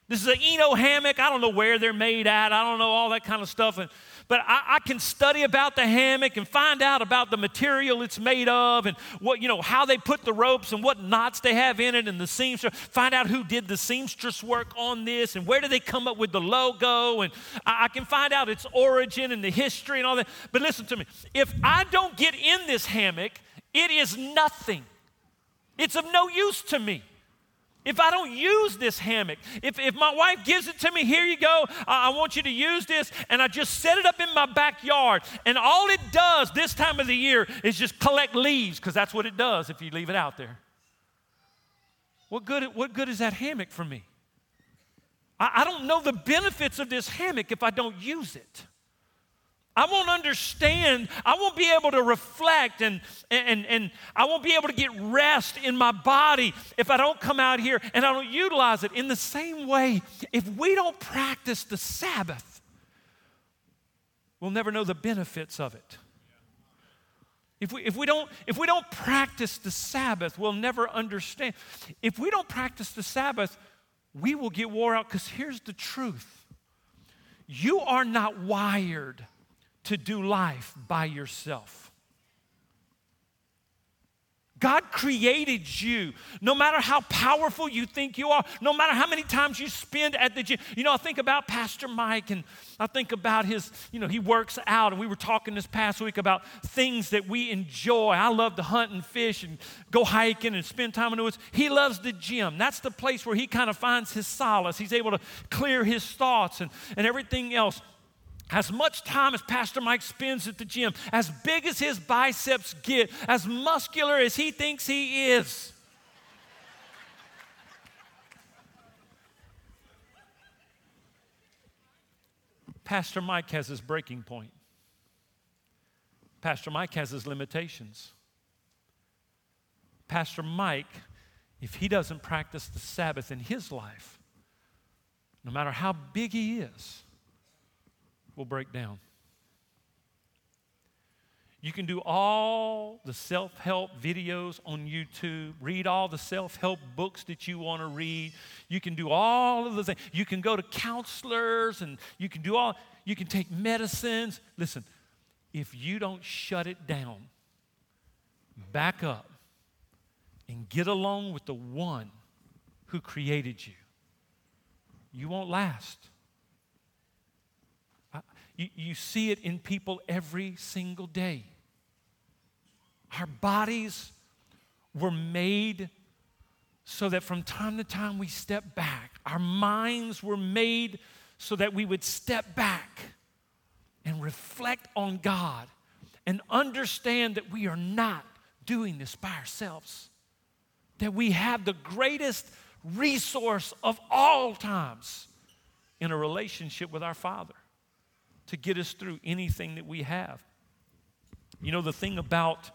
This 0.08 0.21
is 0.21 0.28
an 0.28 0.39
Eno 0.41 0.73
hammock. 0.73 1.19
I 1.19 1.30
don't 1.30 1.41
know 1.41 1.49
where 1.49 1.78
they're 1.78 1.93
made 1.93 2.28
at. 2.28 2.52
I 2.52 2.63
don't 2.63 2.80
know 2.80 2.89
all 2.89 3.10
that 3.10 3.23
kind 3.23 3.41
of 3.41 3.49
stuff. 3.49 3.78
And 3.78 3.89
but 4.30 4.42
I, 4.48 4.76
I, 4.76 4.80
can 4.80 5.00
study 5.00 5.42
about 5.42 5.76
the 5.76 5.86
hammock 5.86 6.38
and 6.38 6.48
find 6.48 6.84
out 6.84 7.02
about 7.02 7.32
the 7.32 7.38
material 7.38 8.04
it's 8.04 8.20
made 8.20 8.48
of 8.48 8.86
and 8.86 8.96
what, 9.20 9.42
you 9.42 9.48
know, 9.48 9.60
how 9.60 9.86
they 9.86 9.98
put 9.98 10.24
the 10.24 10.32
ropes 10.32 10.72
and 10.72 10.84
what 10.84 11.02
knots 11.02 11.39
they 11.39 11.56
have 11.56 11.80
in 11.80 11.96
it 11.96 12.08
and 12.08 12.22
the 12.22 12.28
seamstress. 12.28 12.76
Find 12.76 13.15
out 13.15 13.26
who 13.26 13.44
did 13.44 13.68
the 13.68 13.76
seamstress 13.76 14.44
work 14.44 14.72
on 14.78 15.04
this 15.04 15.36
and 15.36 15.48
where 15.48 15.60
did 15.60 15.72
they 15.72 15.80
come 15.80 16.08
up 16.08 16.18
with 16.18 16.32
the 16.32 16.39
logo. 16.39 17.22
And 17.22 17.34
I, 17.65 17.86
I 17.86 17.88
can 17.88 18.06
find 18.06 18.32
out 18.32 18.50
its 18.50 18.68
origin 18.72 19.32
and 19.32 19.44
the 19.44 19.50
history 19.50 19.98
and 19.98 20.06
all 20.06 20.15
that. 20.15 20.28
But 20.52 20.62
listen 20.62 20.86
to 20.86 20.98
me 20.98 21.06
if 21.34 21.52
I 21.63 21.86
don't 21.86 22.15
get 22.15 22.36
in 22.36 22.68
this 22.68 22.86
hammock, 22.86 23.32
it 23.74 23.89
is 23.89 24.15
nothing. 24.15 24.86
It's 25.76 25.96
of 25.96 26.06
no 26.13 26.28
use 26.28 26.62
to 26.63 26.78
me. 26.78 27.04
If 27.86 28.00
I 28.00 28.12
don't 28.12 28.32
use 28.32 28.78
this 28.78 29.00
hammock, 29.00 29.39
if, 29.63 29.80
if 29.80 29.96
my 29.96 30.13
wife 30.13 30.44
gives 30.44 30.68
it 30.68 30.78
to 30.80 30.92
me, 30.92 31.06
here 31.06 31.24
you 31.24 31.38
go, 31.38 31.65
I, 31.88 32.08
I 32.08 32.10
want 32.10 32.36
you 32.36 32.44
to 32.44 32.50
use 32.50 32.86
this, 32.86 33.12
and 33.30 33.42
I 33.42 33.48
just 33.48 33.80
set 33.80 33.98
it 33.98 34.06
up 34.06 34.20
in 34.20 34.28
my 34.36 34.46
backyard, 34.46 35.24
and 35.46 35.58
all 35.58 35.88
it 35.89 36.02
does 36.12 36.52
this 36.52 36.74
time 36.74 37.00
of 37.00 37.08
the 37.08 37.15
year 37.15 37.48
is 37.63 37.78
just 37.78 37.98
collect 38.00 38.36
leaves, 38.36 38.80
because 38.80 38.94
that's 38.94 39.13
what 39.13 39.26
it 39.26 39.38
does 39.38 39.70
if 39.70 39.82
you 39.82 39.92
leave 39.92 40.10
it 40.10 40.15
out 40.15 40.38
there. 40.38 40.60
What 42.28 42.46
good, 42.46 42.76
what 42.76 42.94
good 42.94 43.10
is 43.10 43.20
that 43.20 43.34
hammock 43.34 43.72
for 43.72 43.86
me? 43.86 44.04
I, 45.39 45.62
I 45.62 45.63
don't 45.63 45.86
know 45.86 46.02
the 46.02 46.13
benefits 46.13 46.80
of 46.80 46.89
this 46.89 47.08
hammock 47.08 47.52
if 47.52 47.63
I 47.63 47.70
don't 47.70 48.00
use 48.02 48.36
it. 48.36 48.63
I 49.75 49.86
won't 49.86 50.10
understand. 50.10 51.08
I 51.25 51.36
won't 51.36 51.55
be 51.55 51.71
able 51.73 51.91
to 51.91 52.01
reflect 52.03 52.82
and, 52.82 53.01
and, 53.32 53.65
and 53.65 53.91
I 54.15 54.25
won't 54.25 54.43
be 54.43 54.53
able 54.55 54.67
to 54.67 54.73
get 54.73 54.89
rest 54.99 55.58
in 55.63 55.77
my 55.77 55.91
body 55.91 56.53
if 56.77 56.89
I 56.89 56.97
don't 56.97 57.19
come 57.19 57.39
out 57.39 57.60
here 57.60 57.79
and 57.93 58.05
I 58.05 58.12
don't 58.12 58.29
utilize 58.29 58.84
it. 58.84 58.91
In 58.93 59.08
the 59.08 59.15
same 59.15 59.67
way, 59.67 60.01
if 60.34 60.47
we 60.58 60.75
don't 60.75 60.99
practice 60.99 61.63
the 61.63 61.77
Sabbath, 61.77 62.62
we'll 64.39 64.51
never 64.51 64.71
know 64.71 64.84
the 64.84 64.95
benefits 64.95 65.60
of 65.60 65.75
it. 65.75 65.97
If 67.62 67.73
we, 67.73 67.84
if, 67.84 67.95
we 67.95 68.05
don't, 68.05 68.29
if 68.47 68.58
we 68.58 68.67
don't 68.67 68.89
practice 68.89 69.58
the 69.58 69.71
Sabbath, 69.71 70.39
we'll 70.39 70.53
never 70.53 70.89
understand. 70.89 71.53
If 72.01 72.17
we 72.17 72.29
don't 72.29 72.47
practice 72.47 72.91
the 72.91 73.03
Sabbath, 73.03 73.58
we 74.13 74.34
will 74.34 74.49
get 74.49 74.71
wore 74.71 74.95
out 74.95 75.08
because 75.08 75.27
here's 75.27 75.60
the 75.62 75.73
truth 75.73 76.45
you 77.47 77.79
are 77.79 78.05
not 78.05 78.39
wired 78.39 79.25
to 79.89 79.97
do 79.97 80.21
life 80.21 80.75
by 80.88 81.06
yourself. 81.06 81.91
God 84.60 84.91
created 84.91 85.82
you. 85.82 86.13
No 86.41 86.54
matter 86.54 86.80
how 86.80 87.02
powerful 87.02 87.67
you 87.67 87.88
think 87.88 88.19
you 88.19 88.30
are, 88.30 88.43
no 88.62 88.71
matter 88.71 88.93
how 88.93 89.08
many 89.08 89.23
times 89.23 89.60
you 89.60 89.67
spend 89.67 90.15
at 90.15 90.36
the 90.36 90.43
gym. 90.43 90.60
You 90.75 90.84
know, 90.84 90.93
I 90.93 90.97
think 90.97 91.17
about 91.17 91.47
Pastor 91.47 91.88
Mike 91.88 92.30
and 92.30 92.43
I 92.80 92.86
think 92.86 93.12
about 93.12 93.45
his, 93.45 93.71
you 93.91 93.99
know, 93.99 94.08
he 94.08 94.19
works 94.19 94.60
out. 94.67 94.91
And 94.91 94.99
we 94.99 95.08
were 95.08 95.15
talking 95.15 95.56
this 95.56 95.65
past 95.65 96.02
week 96.02 96.19
about 96.19 96.45
things 96.67 97.10
that 97.10 97.28
we 97.28 97.49
enjoy. 97.49 98.12
I 98.12 98.28
love 98.30 98.58
to 98.58 98.63
hunt 98.63 98.91
and 98.91 99.04
fish 99.04 99.43
and 99.43 99.58
go 99.89 100.04
hiking 100.04 100.54
and 100.54 100.63
spend 100.63 100.93
time 100.93 101.13
in 101.13 101.17
the 101.17 101.23
woods. 101.23 101.39
He 101.52 101.69
loves 101.69 101.97
the 101.97 102.13
gym. 102.13 102.60
That's 102.60 102.80
the 102.80 102.91
place 102.91 103.25
where 103.25 103.36
he 103.36 103.47
kind 103.47 103.71
of 103.71 103.78
finds 103.78 104.13
his 104.13 104.28
solace. 104.28 104.78
He's 104.78 104.93
able 104.93 105.10
to 105.10 105.19
clear 105.49 105.84
his 105.84 106.06
thoughts 106.06 106.62
and, 106.62 106.69
and 106.95 107.08
everything 107.08 107.56
else 107.56 107.82
as 108.51 108.71
much 108.71 109.03
time 109.03 109.33
as 109.33 109.41
Pastor 109.41 109.81
Mike 109.81 110.01
spends 110.01 110.47
at 110.47 110.57
the 110.57 110.65
gym, 110.65 110.93
as 111.12 111.29
big 111.43 111.65
as 111.65 111.79
his 111.79 111.99
biceps 111.99 112.73
get, 112.81 113.12
as 113.27 113.45
muscular 113.45 114.15
as 114.15 114.35
he 114.35 114.51
thinks 114.51 114.88
he 114.88 115.31
is, 115.31 115.73
Pastor 122.89 123.21
Mike 123.21 123.51
has 123.51 123.67
his 123.67 123.81
breaking 123.81 124.23
point. 124.23 124.49
Pastor 126.41 126.71
Mike 126.71 126.91
has 126.95 127.12
his 127.12 127.27
limitations. 127.27 128.13
Pastor 130.07 130.41
Mike, 130.41 130.88
if 131.62 131.75
he 131.75 131.88
doesn't 131.88 132.23
practice 132.23 132.65
the 132.65 132.79
Sabbath 132.79 133.31
in 133.31 133.38
his 133.38 133.71
life, 133.71 134.17
no 135.43 135.51
matter 135.51 135.69
how 135.69 135.93
big 135.93 136.31
he 136.31 136.62
is, 136.62 137.03
will 138.39 138.45
break 138.45 138.71
down. 138.71 138.97
You 141.62 141.73
can 141.73 141.86
do 141.86 141.99
all 142.06 143.02
the 143.04 143.13
self 143.13 143.58
help 143.58 143.91
videos 144.02 144.62
on 144.65 144.88
YouTube, 144.88 145.56
read 145.60 145.86
all 145.86 146.08
the 146.08 146.17
self 146.17 146.56
help 146.56 146.80
books 146.95 147.25
that 147.25 147.49
you 147.49 147.60
want 147.60 147.82
to 147.82 147.88
read. 147.88 148.32
You 148.69 148.80
can 148.80 148.95
do 148.95 149.10
all 149.10 149.67
of 149.67 149.75
the 149.75 149.84
things. 149.84 149.99
You 150.13 150.25
can 150.25 150.39
go 150.39 150.56
to 150.56 150.63
counselors 150.63 151.82
and 151.82 151.97
you 152.17 152.30
can 152.30 152.41
do 152.41 152.56
all, 152.56 152.78
you 153.04 153.13
can 153.13 153.28
take 153.28 153.52
medicines. 153.52 154.39
Listen, 154.58 154.86
if 155.52 155.75
you 155.75 155.99
don't 155.99 156.23
shut 156.23 156.65
it 156.65 156.88
down, 156.88 157.17
back 158.71 159.04
up 159.04 159.30
and 160.47 160.69
get 160.69 160.88
along 160.88 161.34
with 161.34 161.45
the 161.45 161.54
one 161.54 162.10
who 162.86 163.02
created 163.02 163.67
you, 163.67 163.73
you 165.12 165.28
won't 165.28 165.49
last. 165.49 165.97
You, 168.60 168.67
you 168.76 168.93
see 168.93 169.32
it 169.32 169.39
in 169.39 169.58
people 169.58 170.02
every 170.10 170.56
single 170.58 171.08
day. 171.08 171.45
Our 173.17 173.26
bodies 173.26 174.12
were 174.93 175.12
made 175.12 175.89
so 176.84 177.08
that 177.08 177.24
from 177.24 177.43
time 177.43 177.78
to 177.78 177.86
time 177.86 178.17
we 178.17 178.28
step 178.28 178.76
back. 178.76 179.22
Our 179.26 179.39
minds 179.39 180.22
were 180.22 180.36
made 180.36 181.00
so 181.38 181.56
that 181.56 181.74
we 181.74 181.86
would 181.86 182.04
step 182.04 182.54
back 182.54 183.00
and 184.04 184.22
reflect 184.22 184.89
on 184.93 185.19
God 185.24 185.69
and 186.26 186.41
understand 186.50 187.36
that 187.36 187.50
we 187.50 187.65
are 187.67 187.78
not 187.78 188.26
doing 188.65 188.98
this 188.98 189.15
by 189.15 189.32
ourselves. 189.39 190.10
That 190.98 191.13
we 191.13 191.32
have 191.32 191.63
the 191.63 191.76
greatest 191.82 192.45
resource 192.84 193.74
of 193.82 194.02
all 194.12 194.54
times 194.54 195.28
in 196.02 196.12
a 196.12 196.17
relationship 196.17 196.91
with 196.91 197.04
our 197.04 197.13
Father 197.13 197.54
to 198.49 198.57
get 198.57 198.77
us 198.77 198.93
through 198.93 199.19
anything 199.23 199.75
that 199.75 199.85
we 199.85 200.03
have. 200.03 200.43
You 201.62 201.71
know, 201.71 201.81
the 201.81 201.93
thing 201.93 202.17
about 202.17 202.71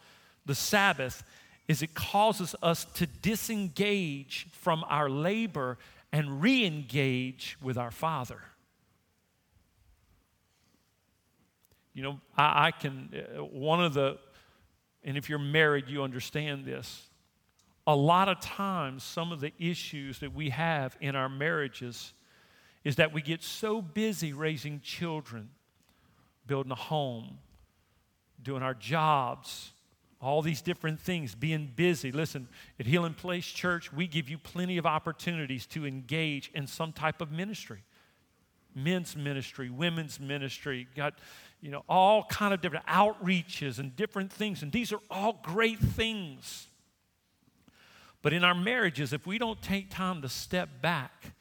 the 0.47 0.55
Sabbath 0.55 1.23
is 1.69 1.83
it 1.83 1.95
causes 1.95 2.55
us 2.63 2.85
to 2.85 3.07
disengage 3.07 4.47
from 4.53 4.85
our 4.89 5.09
labor 5.09 5.79
and 6.13 6.43
re 6.43 6.65
engage 6.65 7.57
with 7.63 7.79
our 7.79 7.91
Father. 7.91 8.41
You 11.95 12.03
know, 12.03 12.21
I, 12.37 12.67
I 12.67 12.71
can, 12.73 13.09
uh, 13.15 13.45
one 13.45 13.83
of 13.83 13.95
the, 13.95 14.19
and 15.03 15.17
if 15.17 15.29
you're 15.29 15.39
married, 15.39 15.89
you 15.89 16.03
understand 16.03 16.65
this. 16.65 17.09
A 17.87 17.95
lot 17.95 18.29
of 18.29 18.41
times, 18.41 19.03
some 19.03 19.33
of 19.33 19.41
the 19.41 19.53
issues 19.59 20.19
that 20.21 20.35
we 20.35 20.51
have 20.51 20.97
in 21.01 21.17
our 21.17 21.29
marriages 21.29 22.13
is 22.83 22.97
that 22.97 23.13
we 23.13 23.23
get 23.23 23.43
so 23.43 23.81
busy 23.81 24.33
raising 24.33 24.81
children 24.81 25.51
building 26.47 26.73
a 26.73 26.77
home, 26.77 27.39
doing 28.43 28.63
our 28.63 28.75
jobs, 28.75 29.73
all 30.21 30.43
these 30.43 30.63
different 30.63 31.01
things, 31.01 31.35
being 31.35 31.71
busy. 31.75 32.11
Listen, 32.11 32.49
at 32.81 32.87
Healing 32.87 33.15
Place 33.15 33.47
Church, 33.47 33.93
we 33.93 34.07
give 34.07 34.29
you 34.29 34.39
plenty 34.39 34.79
of 34.79 34.87
opportunities 34.87 35.67
to 35.67 35.87
engage 35.87 36.51
in 36.55 36.67
some 36.67 36.93
type 36.93 37.21
of 37.21 37.31
ministry. 37.31 37.83
Men's 38.75 39.17
ministry, 39.17 39.71
women's 39.71 40.19
ministry, 40.19 40.89
got 40.97 41.15
you 41.61 41.71
know 41.71 41.85
all 41.89 42.25
kind 42.25 42.53
of 42.53 42.61
different 42.61 42.87
outreaches 42.87 43.79
and 43.79 43.95
different 43.97 44.31
things 44.33 44.63
and 44.63 44.71
these 44.73 44.93
are 44.93 45.01
all 45.11 45.41
great 45.43 45.79
things. 45.79 46.69
But 48.21 48.33
in 48.33 48.45
our 48.45 48.55
marriages 48.55 49.13
if 49.13 49.27
we 49.27 49.39
don't 49.39 49.61
take 49.63 49.91
time 49.91 50.23
to 50.23 50.29
step 50.29 50.69
back 50.83 51.35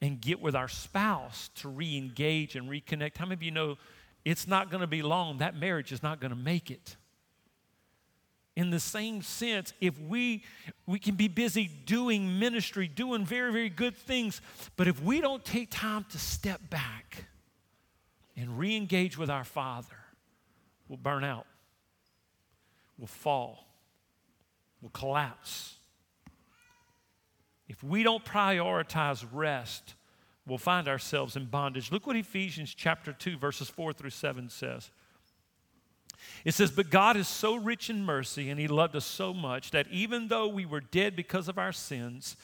and 0.00 0.20
get 0.20 0.40
with 0.40 0.54
our 0.54 0.68
spouse 0.68 1.50
to 1.56 1.68
re 1.68 1.96
engage 1.96 2.56
and 2.56 2.68
reconnect. 2.68 3.16
How 3.16 3.26
many 3.26 3.34
of 3.34 3.42
you 3.42 3.50
know 3.50 3.76
it's 4.24 4.46
not 4.46 4.70
going 4.70 4.80
to 4.80 4.86
be 4.86 5.02
long? 5.02 5.38
That 5.38 5.56
marriage 5.56 5.92
is 5.92 6.02
not 6.02 6.20
going 6.20 6.30
to 6.30 6.36
make 6.36 6.70
it. 6.70 6.96
In 8.56 8.70
the 8.70 8.80
same 8.80 9.22
sense, 9.22 9.72
if 9.80 10.00
we, 10.00 10.42
we 10.84 10.98
can 10.98 11.14
be 11.14 11.28
busy 11.28 11.70
doing 11.86 12.40
ministry, 12.40 12.88
doing 12.88 13.24
very, 13.24 13.52
very 13.52 13.68
good 13.68 13.96
things, 13.96 14.40
but 14.76 14.88
if 14.88 15.00
we 15.00 15.20
don't 15.20 15.44
take 15.44 15.70
time 15.70 16.04
to 16.10 16.18
step 16.18 16.60
back 16.68 17.26
and 18.36 18.58
re 18.58 18.76
engage 18.76 19.16
with 19.16 19.30
our 19.30 19.44
Father, 19.44 19.94
we'll 20.88 20.96
burn 20.96 21.22
out, 21.22 21.46
we'll 22.98 23.06
fall, 23.06 23.68
we'll 24.82 24.90
collapse. 24.90 25.76
If 27.68 27.84
we 27.84 28.02
don't 28.02 28.24
prioritize 28.24 29.24
rest, 29.32 29.94
we'll 30.48 30.58
find 30.58 30.88
ourselves 30.88 31.36
in 31.36 31.46
bondage. 31.46 31.92
Look 31.92 32.06
what 32.06 32.16
Ephesians 32.16 32.74
chapter 32.74 33.12
2 33.12 33.36
verses 33.36 33.68
4 33.68 33.92
through 33.92 34.10
7 34.10 34.48
says. 34.48 34.90
It 36.44 36.54
says, 36.54 36.70
But 36.70 36.90
God 36.90 37.16
is 37.16 37.28
so 37.28 37.56
rich 37.56 37.90
in 37.90 38.04
mercy, 38.04 38.50
and 38.50 38.58
He 38.58 38.68
loved 38.68 38.96
us 38.96 39.04
so 39.04 39.32
much 39.32 39.70
that 39.70 39.86
even 39.90 40.28
though 40.28 40.48
we 40.48 40.66
were 40.66 40.80
dead 40.80 41.16
because 41.16 41.48
of 41.48 41.58
our 41.58 41.72
sins, 41.72 42.36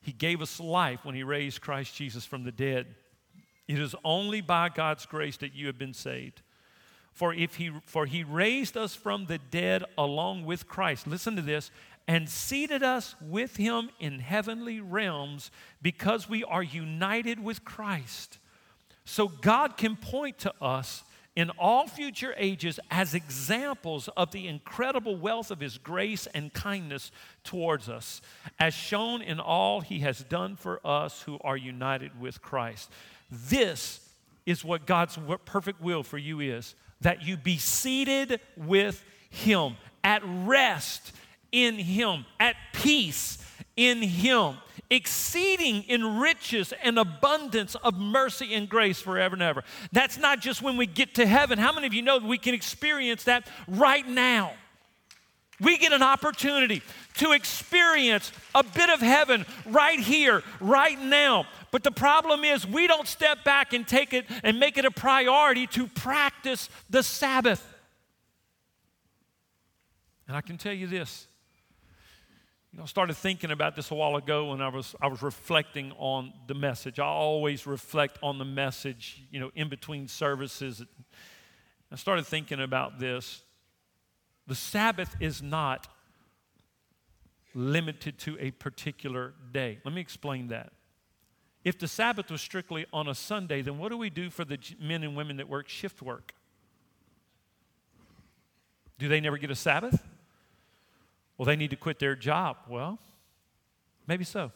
He 0.00 0.12
gave 0.12 0.40
us 0.40 0.60
life 0.60 1.04
when 1.04 1.14
He 1.14 1.22
raised 1.22 1.60
Christ 1.60 1.94
Jesus 1.94 2.24
from 2.24 2.44
the 2.44 2.52
dead. 2.52 2.86
It 3.68 3.78
is 3.78 3.94
only 4.04 4.40
by 4.40 4.68
God's 4.68 5.06
grace 5.06 5.36
that 5.38 5.54
you 5.54 5.66
have 5.66 5.78
been 5.78 5.94
saved. 5.94 6.42
For 7.12 7.34
if 7.34 7.56
he 7.56 7.70
for 7.84 8.06
he 8.06 8.24
raised 8.24 8.76
us 8.76 8.94
from 8.94 9.26
the 9.26 9.38
dead 9.38 9.84
along 9.98 10.44
with 10.44 10.68
Christ. 10.68 11.06
Listen 11.06 11.36
to 11.36 11.42
this, 11.42 11.70
and 12.10 12.28
seated 12.28 12.82
us 12.82 13.14
with 13.20 13.54
him 13.54 13.88
in 14.00 14.18
heavenly 14.18 14.80
realms 14.80 15.48
because 15.80 16.28
we 16.28 16.42
are 16.42 16.60
united 16.60 17.38
with 17.38 17.64
Christ. 17.64 18.38
So 19.04 19.28
God 19.28 19.76
can 19.76 19.94
point 19.94 20.36
to 20.40 20.52
us 20.60 21.04
in 21.36 21.50
all 21.50 21.86
future 21.86 22.34
ages 22.36 22.80
as 22.90 23.14
examples 23.14 24.08
of 24.16 24.32
the 24.32 24.48
incredible 24.48 25.14
wealth 25.14 25.52
of 25.52 25.60
his 25.60 25.78
grace 25.78 26.26
and 26.34 26.52
kindness 26.52 27.12
towards 27.44 27.88
us, 27.88 28.20
as 28.58 28.74
shown 28.74 29.22
in 29.22 29.38
all 29.38 29.80
he 29.80 30.00
has 30.00 30.24
done 30.24 30.56
for 30.56 30.84
us 30.84 31.22
who 31.22 31.38
are 31.44 31.56
united 31.56 32.20
with 32.20 32.42
Christ. 32.42 32.90
This 33.30 34.00
is 34.46 34.64
what 34.64 34.84
God's 34.84 35.16
perfect 35.44 35.80
will 35.80 36.02
for 36.02 36.18
you 36.18 36.40
is 36.40 36.74
that 37.02 37.24
you 37.24 37.36
be 37.36 37.56
seated 37.56 38.40
with 38.56 39.04
him, 39.30 39.76
at 40.02 40.22
rest 40.24 41.12
in 41.52 41.76
him, 41.76 42.24
at 42.38 42.56
peace 42.72 43.38
in 43.76 44.02
him 44.02 44.56
exceeding 44.90 45.84
in 45.84 46.18
riches 46.18 46.74
and 46.82 46.98
abundance 46.98 47.76
of 47.76 47.96
mercy 47.96 48.54
and 48.54 48.68
grace 48.68 49.00
forever 49.00 49.34
and 49.34 49.42
ever. 49.42 49.62
That's 49.92 50.18
not 50.18 50.40
just 50.40 50.62
when 50.62 50.76
we 50.76 50.86
get 50.86 51.14
to 51.14 51.26
heaven. 51.26 51.58
How 51.58 51.72
many 51.72 51.86
of 51.86 51.94
you 51.94 52.02
know 52.02 52.18
that 52.18 52.26
we 52.26 52.38
can 52.38 52.54
experience 52.54 53.24
that 53.24 53.46
right 53.68 54.06
now? 54.06 54.52
We 55.60 55.78
get 55.78 55.92
an 55.92 56.02
opportunity 56.02 56.82
to 57.18 57.32
experience 57.32 58.32
a 58.54 58.64
bit 58.64 58.90
of 58.90 59.00
heaven 59.00 59.44
right 59.66 60.00
here, 60.00 60.42
right 60.58 61.00
now. 61.00 61.44
But 61.70 61.84
the 61.84 61.90
problem 61.92 62.44
is, 62.44 62.66
we 62.66 62.86
don't 62.86 63.06
step 63.06 63.44
back 63.44 63.74
and 63.74 63.86
take 63.86 64.12
it 64.14 64.24
and 64.42 64.58
make 64.58 64.78
it 64.78 64.86
a 64.86 64.90
priority 64.90 65.66
to 65.68 65.86
practice 65.86 66.70
the 66.88 67.02
Sabbath. 67.02 67.64
And 70.26 70.36
I 70.36 70.40
can 70.40 70.56
tell 70.56 70.72
you 70.72 70.86
this 70.86 71.28
you 72.72 72.78
know, 72.78 72.84
I 72.84 72.86
started 72.86 73.16
thinking 73.16 73.50
about 73.50 73.74
this 73.74 73.90
a 73.90 73.94
while 73.94 74.14
ago 74.14 74.50
when 74.50 74.60
I 74.60 74.68
was, 74.68 74.94
I 75.00 75.08
was 75.08 75.22
reflecting 75.22 75.92
on 75.98 76.32
the 76.46 76.54
message. 76.54 77.00
I 77.00 77.06
always 77.06 77.66
reflect 77.66 78.18
on 78.22 78.38
the 78.38 78.44
message, 78.44 79.22
you 79.30 79.40
know, 79.40 79.50
in 79.56 79.68
between 79.68 80.06
services. 80.06 80.82
I 81.90 81.96
started 81.96 82.26
thinking 82.26 82.60
about 82.60 83.00
this. 83.00 83.42
The 84.46 84.54
Sabbath 84.54 85.16
is 85.18 85.42
not 85.42 85.88
limited 87.54 88.18
to 88.20 88.36
a 88.38 88.52
particular 88.52 89.34
day. 89.50 89.80
Let 89.84 89.92
me 89.92 90.00
explain 90.00 90.48
that. 90.48 90.72
If 91.64 91.78
the 91.78 91.88
Sabbath 91.88 92.30
was 92.30 92.40
strictly 92.40 92.86
on 92.92 93.08
a 93.08 93.14
Sunday, 93.14 93.62
then 93.62 93.78
what 93.78 93.90
do 93.90 93.98
we 93.98 94.10
do 94.10 94.30
for 94.30 94.44
the 94.44 94.58
men 94.80 95.02
and 95.02 95.16
women 95.16 95.38
that 95.38 95.48
work 95.48 95.68
shift 95.68 96.00
work? 96.00 96.34
Do 98.98 99.08
they 99.08 99.20
never 99.20 99.38
get 99.38 99.50
a 99.50 99.56
Sabbath? 99.56 100.00
Well, 101.40 101.46
they 101.46 101.56
need 101.56 101.70
to 101.70 101.76
quit 101.76 101.98
their 101.98 102.14
job. 102.14 102.58
Well, 102.68 102.98
maybe 104.06 104.24
so. 104.24 104.52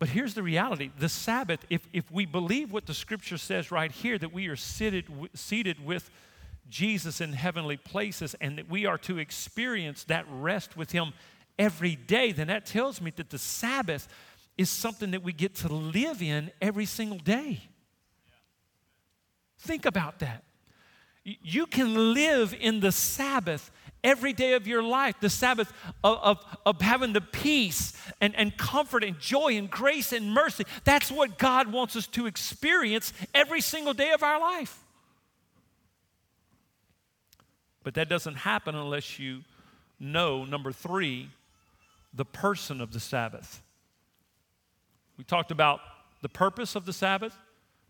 But 0.00 0.08
here's 0.08 0.34
the 0.34 0.42
reality 0.42 0.90
the 0.98 1.08
Sabbath, 1.08 1.64
if, 1.70 1.86
if 1.92 2.10
we 2.10 2.26
believe 2.26 2.72
what 2.72 2.86
the 2.86 2.92
scripture 2.92 3.38
says 3.38 3.70
right 3.70 3.92
here, 3.92 4.18
that 4.18 4.32
we 4.32 4.48
are 4.48 4.56
seated, 4.56 5.04
seated 5.32 5.86
with 5.86 6.10
Jesus 6.68 7.20
in 7.20 7.34
heavenly 7.34 7.76
places 7.76 8.34
and 8.40 8.58
that 8.58 8.68
we 8.68 8.84
are 8.84 8.98
to 8.98 9.18
experience 9.18 10.02
that 10.02 10.26
rest 10.28 10.76
with 10.76 10.90
Him 10.90 11.12
every 11.56 11.94
day, 11.94 12.32
then 12.32 12.48
that 12.48 12.66
tells 12.66 13.00
me 13.00 13.12
that 13.14 13.30
the 13.30 13.38
Sabbath 13.38 14.08
is 14.58 14.70
something 14.70 15.12
that 15.12 15.22
we 15.22 15.32
get 15.32 15.54
to 15.54 15.68
live 15.68 16.20
in 16.20 16.50
every 16.60 16.84
single 16.84 17.18
day. 17.18 17.62
Think 19.60 19.86
about 19.86 20.18
that. 20.18 20.42
You 21.26 21.66
can 21.66 22.14
live 22.14 22.54
in 22.58 22.78
the 22.78 22.92
Sabbath 22.92 23.72
every 24.04 24.32
day 24.32 24.52
of 24.52 24.68
your 24.68 24.82
life, 24.82 25.16
the 25.20 25.28
Sabbath 25.28 25.72
of, 26.04 26.18
of, 26.22 26.58
of, 26.64 26.80
having 26.80 27.12
the 27.12 27.20
peace 27.20 27.92
and, 28.20 28.36
and 28.36 28.56
comfort 28.56 29.02
and 29.02 29.18
joy 29.18 29.56
and 29.56 29.68
grace 29.68 30.12
and 30.12 30.32
mercy. 30.32 30.64
That's 30.84 31.10
what 31.10 31.36
God 31.36 31.72
wants 31.72 31.96
us 31.96 32.06
to 32.08 32.26
experience 32.26 33.12
every 33.34 33.60
single 33.60 33.92
day 33.92 34.12
of 34.12 34.22
our 34.22 34.38
life. 34.38 34.78
But 37.82 37.94
that 37.94 38.08
doesn't 38.08 38.36
happen 38.36 38.76
unless 38.76 39.18
you 39.18 39.42
know, 39.98 40.44
number 40.44 40.70
three, 40.70 41.30
the 42.14 42.24
person 42.24 42.80
of 42.80 42.92
the 42.92 43.00
Sabbath. 43.00 43.62
We 45.18 45.24
talked 45.24 45.50
about 45.50 45.80
the 46.22 46.28
purpose 46.28 46.76
of 46.76 46.86
the 46.86 46.92
Sabbath, 46.92 47.36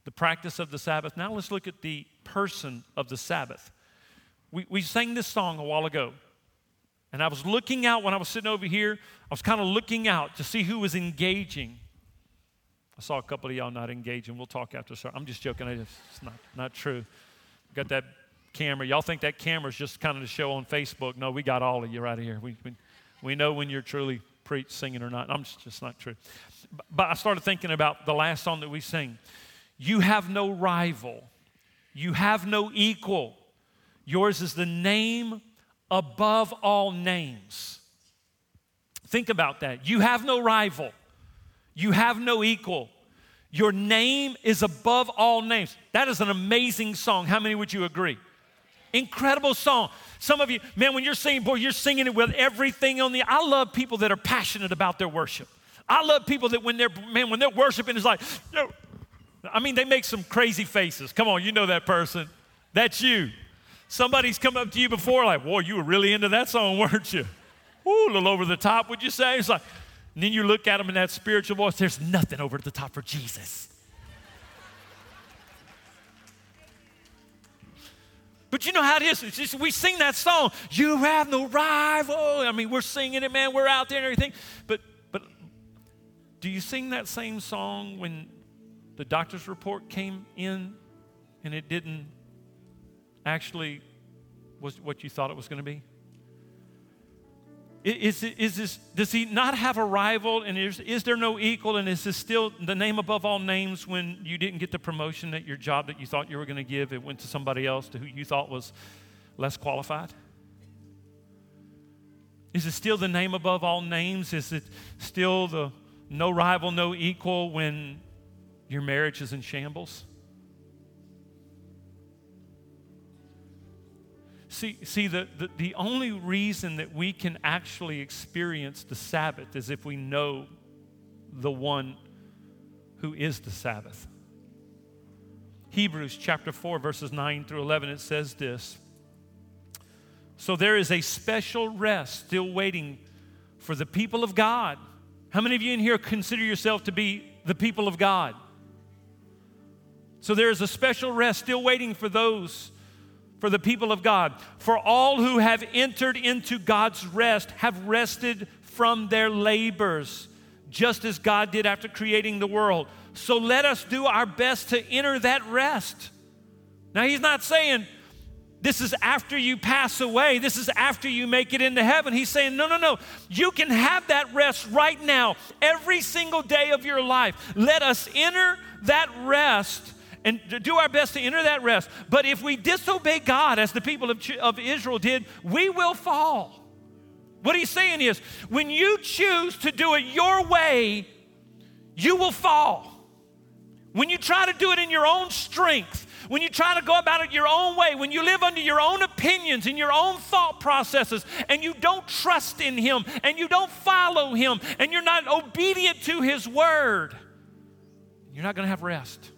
the 0.07 0.11
practice 0.13 0.61
of 0.61 0.71
the 0.71 0.79
Sabbath. 0.79 1.17
Now 1.17 1.33
let's 1.33 1.51
look 1.51 1.67
at 1.67 1.83
the 1.83 2.07
person 2.23 2.85
of 2.97 3.09
the 3.09 3.17
Sabbath. 3.17 3.73
We, 4.53 4.65
we 4.71 4.81
sang 4.81 5.15
this 5.15 5.27
song 5.27 5.59
a 5.59 5.65
while 5.65 5.85
ago. 5.85 6.13
And 7.13 7.23
I 7.23 7.27
was 7.27 7.45
looking 7.45 7.87
out 7.87 8.05
when 8.05 8.15
I 8.15 8.17
was 8.17 8.29
sitting 8.29 8.49
over 8.49 8.67
here, 8.67 8.99
I 9.25 9.29
was 9.31 9.43
kind 9.43 9.61
of 9.61 9.67
looking 9.67 10.07
out 10.07 10.37
to 10.37 10.45
see 10.45 10.63
who 10.63 10.79
was 10.79 10.95
engaging. 10.95 11.79
I 12.97 13.03
saw 13.03 13.19
a 13.19 13.23
couple 13.23 13.51
of 13.51 13.57
y'all 13.57 13.73
not 13.73 13.91
engaging. 13.91 14.37
We'll 14.37 14.47
talk 14.47 14.77
after. 14.77 14.95
Sorry. 14.95 15.13
I'm 15.15 15.27
just 15.27 15.43
joking. 15.43 15.67
It's 15.67 16.23
not, 16.23 16.35
not 16.57 16.73
true. 16.73 17.05
Got 17.75 17.89
that 17.89 18.05
camera. 18.53 18.87
Y'all 18.87 19.03
think 19.03 19.23
that 19.23 19.39
camera's 19.39 19.75
just 19.75 19.99
kind 19.99 20.17
of 20.17 20.23
to 20.23 20.29
show 20.29 20.53
on 20.53 20.65
Facebook. 20.67 21.17
No, 21.17 21.33
we 21.33 21.43
got 21.43 21.63
all 21.63 21.83
of 21.83 21.93
you 21.93 22.01
right 22.01 22.19
here. 22.19 22.39
We, 22.41 22.57
we, 22.65 22.75
we 23.23 23.35
know 23.35 23.53
when 23.55 23.69
you're 23.71 23.83
truly 23.83 24.21
preach, 24.45 24.71
singing 24.71 25.03
or 25.03 25.11
not. 25.11 25.31
I'm 25.31 25.43
just, 25.43 25.61
just 25.65 25.83
not 25.83 25.99
true. 25.99 26.15
But, 26.73 26.87
but 26.91 27.07
I 27.09 27.15
started 27.15 27.43
thinking 27.43 27.73
about 27.73 28.07
the 28.07 28.15
last 28.15 28.45
song 28.45 28.61
that 28.61 28.69
we 28.69 28.81
sing. 28.81 29.19
You 29.79 30.01
have 30.01 30.31
no 30.31 30.51
rival. 30.51 31.23
You 31.93 32.13
have 32.13 32.47
no 32.47 32.71
equal. 32.75 33.37
Yours 34.05 34.41
is 34.41 34.55
the 34.55 34.67
name 34.67 35.41
above 35.91 36.53
all 36.63 36.93
names. 36.93 37.81
Think 39.09 39.29
about 39.29 39.61
that. 39.61 39.89
You 39.89 40.01
have 40.01 40.25
no 40.25 40.41
rival, 40.41 40.93
you 41.75 41.93
have 41.93 42.21
no 42.21 42.45
equal. 42.45 42.91
Your 43.51 43.73
name 43.73 44.37
is 44.43 44.63
above 44.63 45.09
all 45.09 45.41
names. 45.41 45.75
That 45.93 46.09
is 46.09 46.21
an 46.21 46.29
amazing 46.29 46.95
song. 46.95 47.25
How 47.27 47.41
many 47.41 47.55
would 47.55 47.73
you 47.73 47.85
agree? 47.85 48.19
Incredible 48.93 49.55
song. 49.55 49.89
Some 50.19 50.43
of 50.43 50.51
you, 50.51 50.61
man, 50.75 50.93
when 50.93 51.05
you're 51.05 51.15
singing, 51.15 51.43
boy, 51.43 51.55
you're 51.55 51.73
singing 51.73 52.07
it 52.07 52.15
with 52.15 52.33
everything 52.33 53.01
on 53.01 53.13
the. 53.13 53.23
I 53.23 53.47
love 53.47 53.73
people 53.73 53.99
that 53.99 54.13
are 54.13 54.17
passionate 54.17 54.73
about 54.73 54.99
their 54.99 55.09
worship. 55.09 55.49
I 55.89 56.05
love 56.05 56.27
people 56.27 56.51
that 56.51 56.63
when 56.63 56.77
they're, 56.77 56.91
man, 57.13 57.31
when 57.31 57.39
they're 57.41 57.49
worshiping, 57.49 57.97
it's 57.97 58.05
like. 58.05 58.21
I 59.53 59.61
mean, 59.61 59.75
they 59.75 59.85
make 59.85 60.05
some 60.05 60.25
crazy 60.25 60.65
faces. 60.65 61.13
Come 61.13 61.29
on, 61.29 61.43
you 61.43 61.53
know 61.53 61.67
that 61.67 61.87
person. 61.87 62.29
That's 62.73 63.01
you. 63.01 63.31
Somebody's 63.89 64.39
come 64.39 64.57
up 64.57 64.71
to 64.73 64.81
you 64.81 64.89
before, 64.89 65.25
like, 65.25 65.45
boy, 65.45 65.61
you 65.61 65.77
were 65.77 65.83
really 65.83 66.13
into 66.13 66.29
that 66.31 66.49
song, 66.49 66.79
weren't 66.79 67.13
you? 67.13 67.25
Ooh, 67.87 68.07
a 68.09 68.13
little 68.13 68.29
over 68.29 68.45
the 68.45 68.57
top, 68.57 68.91
would 68.91 69.03
you 69.03 69.11
say? 69.11 69.39
It's 69.39 69.49
like, 69.49 69.63
and 70.15 70.23
then 70.23 70.33
you 70.33 70.43
look 70.45 70.67
at 70.67 70.79
them 70.79 70.89
in 70.89 70.95
that 70.95 71.11
spiritual 71.11 71.57
voice, 71.57 71.77
there's 71.77 72.01
nothing 72.01 72.41
over 72.41 72.59
the 72.59 72.71
top 72.71 72.93
for 72.93 73.03
Jesus. 73.03 73.69
But 78.51 78.65
you 78.65 78.73
know 78.73 78.83
how 78.83 78.97
it 78.97 79.03
is. 79.03 79.21
Just, 79.21 79.57
we 79.57 79.71
sing 79.71 79.99
that 79.99 80.15
song, 80.15 80.51
You 80.71 80.97
Have 80.97 81.29
No 81.29 81.47
Rival. 81.47 82.17
I 82.17 82.53
mean, 82.53 82.71
we're 82.71 82.81
singing 82.81 83.23
it, 83.23 83.31
man. 83.31 83.53
We're 83.53 83.67
out 83.67 83.89
there 83.89 83.99
and 83.99 84.05
everything. 84.05 84.33
But, 84.67 84.81
but 85.13 85.23
do 86.41 86.49
you 86.49 86.61
sing 86.61 86.91
that 86.91 87.09
same 87.09 87.41
song 87.41 87.99
when 87.99 88.29
the 88.97 89.05
doctor's 89.05 89.49
report 89.49 89.89
came 89.89 90.27
in 90.37 90.75
and 91.45 91.55
it 91.55 91.69
didn't 91.69 92.07
actually 93.25 93.81
was 94.61 94.81
what 94.81 95.05
you 95.05 95.11
thought 95.11 95.31
it 95.31 95.37
was 95.37 95.49
going 95.49 95.59
to 95.59 95.63
be? 95.63 95.83
Is, 97.85 98.25
is 98.25 98.57
this, 98.57 98.79
does 98.97 99.13
he 99.13 99.27
not 99.27 99.57
have 99.57 99.77
a 99.77 99.85
rival? 99.85 100.43
And 100.43 100.59
is, 100.59 100.81
is 100.81 101.05
there 101.05 101.17
no 101.17 101.39
equal? 101.39 101.77
And 101.77 101.89
is 101.89 102.03
this 102.03 102.17
still 102.17 102.53
the 102.61 102.75
name 102.75 102.99
above 102.99 103.25
all 103.25 103.39
names 103.39 103.87
when 103.87 104.19
you 104.25 104.39
didn't 104.39 104.59
get 104.59 104.73
the 104.73 104.79
promotion 104.79 105.35
at 105.35 105.47
your 105.47 105.57
job 105.57 105.87
that 105.87 106.01
you 106.01 106.07
thought 106.07 106.29
you 106.29 106.37
were 106.37 106.47
going 106.47 106.57
to 106.57 106.65
give? 106.65 106.93
It 106.93 107.01
went 107.01 107.21
to 107.21 107.29
somebody 107.29 107.65
else 107.65 107.89
to 107.91 107.99
who 107.99 108.07
you 108.07 108.25
thought 108.25 108.51
was 108.51 108.73
less 109.37 109.57
qualified? 109.57 110.13
Is 112.55 112.67
it 112.67 112.73
still 112.73 112.97
the 112.97 113.07
name 113.07 113.35
above 113.35 113.63
all 113.63 113.83
names? 113.83 114.33
Is 114.33 114.51
it 114.51 114.65
still 114.99 115.47
the 115.47 115.71
no 116.09 116.31
rival, 116.31 116.73
no 116.73 116.95
equal 116.95 117.53
when 117.53 118.01
your 118.69 118.83
marriage 118.83 119.23
is 119.23 119.33
in 119.33 119.41
shambles? 119.41 120.05
See, 124.49 124.79
see 124.85 125.07
the, 125.07 125.29
the, 125.37 125.51
the 125.59 125.75
only 125.75 126.13
reason 126.13 126.77
that 126.77 126.95
we 126.95 127.13
can 127.13 127.37
actually 127.45 128.01
experience 128.01 128.85
the 128.85 128.95
Sabbath 128.95 129.55
is 129.55 129.69
if 129.69 129.85
we 129.85 129.97
know 129.97 130.47
the 131.31 131.51
one 131.51 131.97
who 133.03 133.13
is 133.13 133.41
the 133.41 133.51
Sabbath. 133.51 134.07
Hebrews 135.69 136.17
chapter 136.17 136.53
4, 136.53 136.79
verses 136.79 137.13
9 137.13 137.45
through 137.45 137.61
11, 137.61 137.91
it 137.91 138.01
says 138.01 138.33
this 138.33 138.79
So 140.39 140.57
there 140.57 140.79
is 140.79 140.91
a 140.91 141.03
special 141.03 141.69
rest 141.69 142.27
still 142.27 142.51
waiting 142.51 142.99
for 143.59 143.75
the 143.75 143.85
people 143.85 144.25
of 144.25 144.35
God. 144.35 144.79
How 145.29 145.43
many 145.43 145.55
of 145.55 145.61
you 145.61 145.75
in 145.75 145.81
here 145.81 145.99
consider 145.99 146.43
yourself 146.43 146.85
to 146.85 146.93
be 146.93 147.31
the 147.45 147.55
people 147.55 147.89
of 147.89 147.99
God? 147.99 148.35
So 150.27 150.35
there 150.35 150.51
is 150.51 150.61
a 150.61 150.67
special 150.67 151.13
rest 151.13 151.39
still 151.39 151.63
waiting 151.63 151.95
for 151.95 152.09
those 152.09 152.73
for 153.39 153.49
the 153.49 153.61
people 153.61 153.93
of 153.93 154.03
God. 154.03 154.35
For 154.59 154.77
all 154.77 155.19
who 155.23 155.39
have 155.39 155.63
entered 155.73 156.17
into 156.17 156.59
God's 156.59 157.07
rest 157.07 157.53
have 157.53 157.87
rested 157.87 158.49
from 158.63 159.07
their 159.07 159.31
labors, 159.31 160.27
just 160.69 161.05
as 161.05 161.21
God 161.21 161.53
did 161.53 161.65
after 161.65 161.87
creating 161.87 162.41
the 162.41 162.49
world. 162.49 162.89
So 163.15 163.37
let 163.37 163.65
us 163.65 163.85
do 163.85 164.07
our 164.07 164.27
best 164.27 164.71
to 164.71 164.85
enter 164.91 165.17
that 165.21 165.47
rest. 165.47 166.11
Now, 166.93 167.05
he's 167.05 167.21
not 167.21 167.45
saying 167.45 167.87
this 168.61 168.81
is 168.81 168.97
after 169.01 169.39
you 169.39 169.57
pass 169.57 170.01
away, 170.01 170.41
this 170.41 170.57
is 170.57 170.69
after 170.75 171.09
you 171.09 171.29
make 171.29 171.53
it 171.53 171.63
into 171.63 171.85
heaven. 171.85 172.13
He's 172.13 172.31
saying, 172.31 172.57
no, 172.57 172.67
no, 172.67 172.79
no. 172.79 172.99
You 173.31 173.53
can 173.53 173.71
have 173.71 174.09
that 174.09 174.35
rest 174.35 174.67
right 174.73 175.01
now, 175.01 175.37
every 175.63 176.01
single 176.01 176.43
day 176.43 176.73
of 176.73 176.85
your 176.85 177.01
life. 177.01 177.53
Let 177.55 177.85
us 177.85 178.09
enter 178.13 178.59
that 178.83 179.09
rest 179.23 179.93
and 180.27 180.41
do 180.63 180.75
our 180.75 180.89
best 180.89 181.15
to 181.15 181.21
enter 181.21 181.41
that 181.41 181.63
rest. 181.63 181.89
But 182.11 182.27
if 182.27 182.43
we 182.43 182.57
disobey 182.57 183.21
God, 183.21 183.61
as 183.61 183.71
the 183.71 183.81
people 183.81 184.11
of, 184.11 184.21
of 184.41 184.59
Israel 184.59 184.99
did, 184.99 185.25
we 185.45 185.71
will 185.71 185.95
fall. 185.95 186.67
What 187.43 187.55
he's 187.55 187.71
saying 187.71 188.01
is, 188.01 188.19
when 188.49 188.69
you 188.69 188.99
choose 188.99 189.57
to 189.59 189.71
do 189.71 189.95
it 189.95 190.05
your 190.05 190.45
way, 190.49 191.07
you 191.95 192.17
will 192.17 192.33
fall. 192.33 192.93
When 193.93 194.11
you 194.11 194.19
try 194.19 194.47
to 194.47 194.53
do 194.53 194.73
it 194.73 194.81
in 194.81 194.91
your 194.91 195.07
own 195.07 195.31
strength, 195.31 196.09
when 196.29 196.43
you 196.43 196.49
try 196.49 196.79
to 196.79 196.85
go 196.85 196.99
about 196.99 197.25
it 197.25 197.31
your 197.31 197.47
own 197.47 197.77
way, 197.77 197.95
when 197.95 198.11
you 198.11 198.25
live 198.25 198.43
under 198.43 198.61
your 198.61 198.81
own 198.81 199.03
opinions 199.03 199.67
and 199.67 199.79
your 199.79 199.93
own 199.93 200.19
thought 200.19 200.59
processes, 200.59 201.25
and 201.49 201.63
you 201.63 201.73
don't 201.73 202.07
trust 202.09 202.61
in 202.61 202.77
Him, 202.77 203.05
and 203.23 203.39
you 203.39 203.47
don't 203.47 203.71
follow 203.71 204.35
Him, 204.35 204.59
and 204.81 204.91
you're 204.91 205.03
not 205.03 205.29
obedient 205.29 206.03
to 206.03 206.21
His 206.21 206.49
word, 206.49 207.17
you're 208.33 208.43
not 208.43 208.57
going 208.57 208.65
to 208.65 208.71
have 208.71 208.83
rest. 208.83 209.31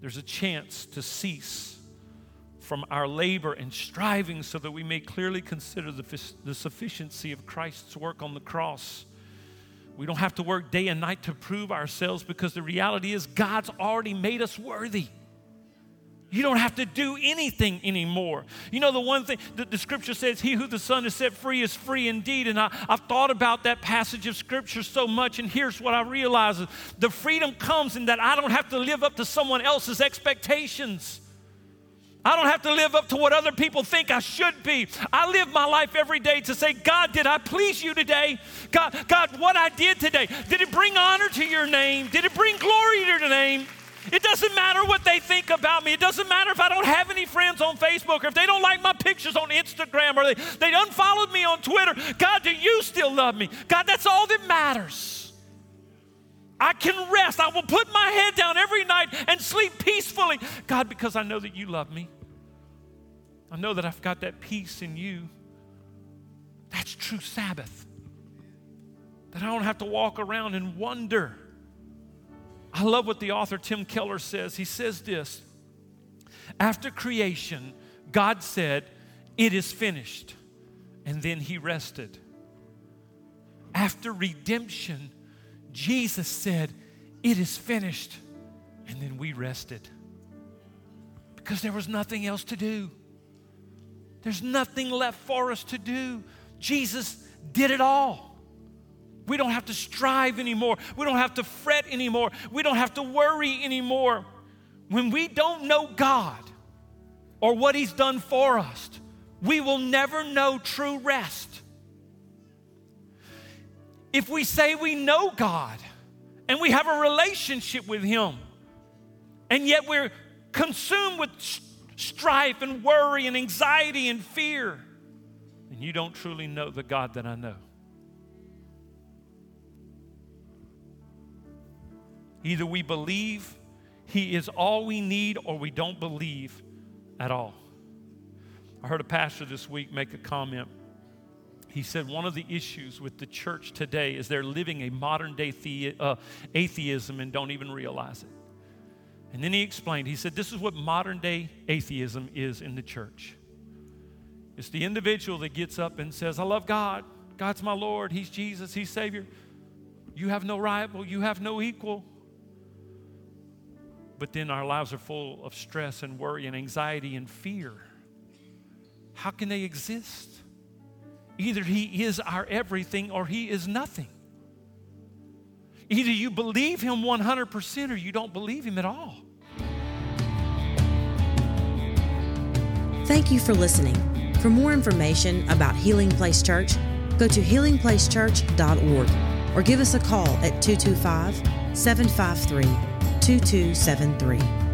There's 0.00 0.16
a 0.16 0.22
chance 0.22 0.86
to 0.86 1.02
cease 1.02 1.76
from 2.60 2.84
our 2.90 3.08
labor 3.08 3.54
and 3.54 3.72
striving 3.72 4.42
so 4.42 4.58
that 4.58 4.70
we 4.70 4.82
may 4.82 5.00
clearly 5.00 5.40
consider 5.40 5.90
the, 5.90 6.04
the 6.44 6.54
sufficiency 6.54 7.32
of 7.32 7.46
Christ's 7.46 7.96
work 7.96 8.22
on 8.22 8.34
the 8.34 8.40
cross. 8.40 9.06
We 9.96 10.06
don't 10.06 10.18
have 10.18 10.34
to 10.36 10.42
work 10.42 10.70
day 10.70 10.88
and 10.88 11.00
night 11.00 11.22
to 11.24 11.32
prove 11.32 11.72
ourselves 11.72 12.22
because 12.22 12.54
the 12.54 12.62
reality 12.62 13.12
is 13.12 13.26
God's 13.26 13.70
already 13.80 14.14
made 14.14 14.42
us 14.42 14.58
worthy. 14.58 15.08
You 16.30 16.42
don't 16.42 16.58
have 16.58 16.74
to 16.74 16.84
do 16.84 17.16
anything 17.20 17.80
anymore. 17.82 18.44
You 18.70 18.80
know, 18.80 18.92
the 18.92 19.00
one 19.00 19.24
thing 19.24 19.38
that 19.56 19.70
the 19.70 19.78
scripture 19.78 20.12
says, 20.12 20.40
He 20.40 20.52
who 20.52 20.66
the 20.66 20.78
Son 20.78 21.04
has 21.04 21.14
set 21.14 21.32
free 21.32 21.62
is 21.62 21.74
free 21.74 22.06
indeed. 22.06 22.48
And 22.48 22.60
I, 22.60 22.70
have 22.88 23.00
thought 23.08 23.30
about 23.30 23.64
that 23.64 23.80
passage 23.80 24.26
of 24.26 24.36
scripture 24.36 24.82
so 24.82 25.06
much, 25.06 25.38
and 25.38 25.48
here's 25.48 25.80
what 25.80 25.94
I 25.94 26.02
realize 26.02 26.60
the 26.98 27.10
freedom 27.10 27.54
comes 27.54 27.96
in 27.96 28.06
that 28.06 28.20
I 28.20 28.36
don't 28.36 28.50
have 28.50 28.68
to 28.70 28.78
live 28.78 29.02
up 29.02 29.16
to 29.16 29.24
someone 29.24 29.62
else's 29.62 30.02
expectations. 30.02 31.20
I 32.24 32.36
don't 32.36 32.46
have 32.46 32.62
to 32.62 32.74
live 32.74 32.94
up 32.94 33.08
to 33.08 33.16
what 33.16 33.32
other 33.32 33.52
people 33.52 33.82
think 33.82 34.10
I 34.10 34.18
should 34.18 34.62
be. 34.62 34.86
I 35.10 35.30
live 35.30 35.48
my 35.48 35.64
life 35.64 35.94
every 35.94 36.20
day 36.20 36.42
to 36.42 36.54
say, 36.54 36.74
God, 36.74 37.12
did 37.12 37.26
I 37.26 37.38
please 37.38 37.82
you 37.82 37.94
today? 37.94 38.38
God, 38.70 38.94
God, 39.08 39.40
what 39.40 39.56
I 39.56 39.70
did 39.70 39.98
today, 39.98 40.28
did 40.50 40.60
it 40.60 40.70
bring 40.70 40.94
honor 40.98 41.28
to 41.30 41.44
your 41.44 41.66
name? 41.66 42.08
Did 42.08 42.26
it 42.26 42.34
bring 42.34 42.56
glory 42.58 43.00
to 43.00 43.06
your 43.06 43.28
name? 43.30 43.66
It 44.12 44.22
doesn't 44.22 44.54
matter 44.54 44.84
what 44.84 45.04
they 45.04 45.20
think 45.20 45.50
about 45.50 45.84
me. 45.84 45.92
It 45.92 46.00
doesn't 46.00 46.28
matter 46.28 46.50
if 46.50 46.60
I 46.60 46.68
don't 46.68 46.86
have 46.86 47.10
any 47.10 47.26
friends 47.26 47.60
on 47.60 47.76
Facebook 47.76 48.24
or 48.24 48.28
if 48.28 48.34
they 48.34 48.46
don't 48.46 48.62
like 48.62 48.82
my 48.82 48.92
pictures 48.92 49.36
on 49.36 49.50
Instagram 49.50 50.16
or 50.16 50.24
they, 50.24 50.34
they 50.58 50.72
unfollowed 50.74 51.32
me 51.32 51.44
on 51.44 51.60
Twitter. 51.60 51.94
God, 52.18 52.42
do 52.42 52.50
you 52.50 52.82
still 52.82 53.12
love 53.12 53.34
me? 53.34 53.50
God, 53.68 53.84
that's 53.86 54.06
all 54.06 54.26
that 54.26 54.46
matters. 54.46 55.32
I 56.60 56.72
can 56.72 57.10
rest. 57.12 57.40
I 57.40 57.48
will 57.50 57.62
put 57.62 57.92
my 57.92 58.08
head 58.08 58.34
down 58.34 58.56
every 58.56 58.84
night 58.84 59.08
and 59.28 59.40
sleep 59.40 59.78
peacefully. 59.78 60.38
God, 60.66 60.88
because 60.88 61.14
I 61.14 61.22
know 61.22 61.38
that 61.38 61.54
you 61.54 61.66
love 61.66 61.92
me. 61.92 62.08
I 63.50 63.56
know 63.56 63.74
that 63.74 63.84
I've 63.84 64.02
got 64.02 64.20
that 64.20 64.40
peace 64.40 64.82
in 64.82 64.96
you. 64.96 65.28
That's 66.70 66.94
true 66.94 67.20
Sabbath. 67.20 67.86
That 69.30 69.42
I 69.42 69.46
don't 69.46 69.62
have 69.62 69.78
to 69.78 69.84
walk 69.84 70.18
around 70.18 70.54
and 70.54 70.76
wonder 70.76 71.36
I 72.72 72.82
love 72.82 73.06
what 73.06 73.20
the 73.20 73.32
author 73.32 73.58
Tim 73.58 73.84
Keller 73.84 74.18
says. 74.18 74.56
He 74.56 74.64
says 74.64 75.00
this 75.02 75.42
After 76.60 76.90
creation, 76.90 77.72
God 78.12 78.42
said, 78.42 78.84
It 79.36 79.52
is 79.52 79.72
finished. 79.72 80.34
And 81.04 81.22
then 81.22 81.40
he 81.40 81.56
rested. 81.56 82.18
After 83.74 84.12
redemption, 84.12 85.10
Jesus 85.72 86.28
said, 86.28 86.72
It 87.22 87.38
is 87.38 87.56
finished. 87.56 88.16
And 88.88 89.00
then 89.00 89.16
we 89.18 89.32
rested. 89.32 89.88
Because 91.36 91.62
there 91.62 91.72
was 91.72 91.88
nothing 91.88 92.26
else 92.26 92.44
to 92.44 92.56
do. 92.56 92.90
There's 94.22 94.42
nothing 94.42 94.90
left 94.90 95.18
for 95.20 95.52
us 95.52 95.64
to 95.64 95.78
do. 95.78 96.22
Jesus 96.58 97.16
did 97.52 97.70
it 97.70 97.80
all. 97.80 98.27
We 99.28 99.36
don't 99.36 99.50
have 99.50 99.66
to 99.66 99.74
strive 99.74 100.38
anymore. 100.38 100.76
We 100.96 101.04
don't 101.04 101.18
have 101.18 101.34
to 101.34 101.44
fret 101.44 101.84
anymore. 101.90 102.30
We 102.50 102.62
don't 102.62 102.76
have 102.76 102.94
to 102.94 103.02
worry 103.02 103.62
anymore. 103.62 104.24
When 104.88 105.10
we 105.10 105.28
don't 105.28 105.64
know 105.64 105.86
God 105.86 106.42
or 107.40 107.54
what 107.54 107.74
He's 107.74 107.92
done 107.92 108.20
for 108.20 108.58
us, 108.58 108.90
we 109.42 109.60
will 109.60 109.78
never 109.78 110.24
know 110.24 110.58
true 110.58 110.98
rest. 110.98 111.62
If 114.12 114.28
we 114.28 114.44
say 114.44 114.74
we 114.74 114.94
know 114.94 115.30
God 115.30 115.78
and 116.48 116.60
we 116.60 116.70
have 116.70 116.88
a 116.88 116.98
relationship 117.00 117.86
with 117.86 118.02
Him, 118.02 118.38
and 119.50 119.66
yet 119.66 119.86
we're 119.86 120.10
consumed 120.52 121.20
with 121.20 121.30
strife 121.96 122.62
and 122.62 122.82
worry 122.82 123.26
and 123.26 123.36
anxiety 123.36 124.08
and 124.08 124.24
fear, 124.24 124.78
then 125.70 125.80
you 125.80 125.92
don't 125.92 126.14
truly 126.14 126.46
know 126.46 126.70
the 126.70 126.82
God 126.82 127.14
that 127.14 127.26
I 127.26 127.34
know. 127.34 127.56
Either 132.44 132.66
we 132.66 132.82
believe 132.82 133.54
He 134.06 134.34
is 134.34 134.48
all 134.48 134.86
we 134.86 135.00
need 135.00 135.38
or 135.44 135.58
we 135.58 135.70
don't 135.70 135.98
believe 135.98 136.62
at 137.20 137.30
all. 137.30 137.54
I 138.82 138.88
heard 138.88 139.00
a 139.00 139.04
pastor 139.04 139.44
this 139.44 139.68
week 139.68 139.92
make 139.92 140.14
a 140.14 140.18
comment. 140.18 140.68
He 141.68 141.82
said 141.82 142.08
one 142.08 142.24
of 142.24 142.34
the 142.34 142.46
issues 142.48 143.00
with 143.00 143.18
the 143.18 143.26
church 143.26 143.72
today 143.72 144.14
is 144.14 144.28
they're 144.28 144.44
living 144.44 144.82
a 144.82 144.90
modern 144.90 145.36
day 145.36 145.50
the, 145.50 145.94
uh, 145.98 146.14
atheism 146.54 147.20
and 147.20 147.32
don't 147.32 147.50
even 147.50 147.70
realize 147.70 148.22
it. 148.22 148.28
And 149.32 149.44
then 149.44 149.52
he 149.52 149.62
explained, 149.62 150.08
he 150.08 150.16
said, 150.16 150.34
This 150.34 150.52
is 150.52 150.58
what 150.58 150.74
modern 150.74 151.18
day 151.18 151.50
atheism 151.68 152.30
is 152.34 152.62
in 152.62 152.74
the 152.74 152.82
church. 152.82 153.36
It's 154.56 154.70
the 154.70 154.84
individual 154.84 155.38
that 155.38 155.52
gets 155.52 155.78
up 155.78 155.98
and 155.98 156.12
says, 156.12 156.38
I 156.38 156.44
love 156.44 156.66
God. 156.66 157.04
God's 157.36 157.62
my 157.62 157.74
Lord. 157.74 158.10
He's 158.10 158.30
Jesus. 158.30 158.74
He's 158.74 158.90
Savior. 158.90 159.26
You 160.16 160.30
have 160.30 160.44
no 160.44 160.58
rival. 160.58 161.04
You 161.06 161.20
have 161.20 161.40
no 161.40 161.60
equal 161.60 162.04
but 164.18 164.32
then 164.32 164.50
our 164.50 164.64
lives 164.64 164.92
are 164.92 164.98
full 164.98 165.44
of 165.44 165.54
stress 165.54 166.02
and 166.02 166.18
worry 166.18 166.46
and 166.46 166.56
anxiety 166.56 167.16
and 167.16 167.30
fear. 167.30 167.72
How 169.14 169.30
can 169.30 169.48
they 169.48 169.62
exist? 169.62 170.28
Either 171.38 171.62
He 171.62 172.04
is 172.04 172.20
our 172.20 172.46
everything 172.46 173.10
or 173.10 173.26
He 173.26 173.48
is 173.48 173.68
nothing. 173.68 174.08
Either 175.88 176.10
you 176.10 176.30
believe 176.30 176.80
Him 176.80 177.02
100% 177.02 177.90
or 177.90 177.96
you 177.96 178.12
don't 178.12 178.32
believe 178.32 178.64
Him 178.64 178.78
at 178.78 178.84
all. 178.84 179.16
Thank 183.06 183.30
you 183.30 183.40
for 183.40 183.54
listening. 183.54 183.96
For 184.40 184.50
more 184.50 184.72
information 184.72 185.48
about 185.50 185.74
Healing 185.74 186.10
Place 186.10 186.42
Church, 186.42 186.74
go 187.18 187.26
to 187.26 187.40
healingplacechurch.org 187.40 189.56
or 189.56 189.62
give 189.62 189.80
us 189.80 189.94
a 189.94 189.98
call 189.98 190.28
at 190.38 190.60
225 190.60 191.76
753 191.76 192.87
2273. 193.28 194.67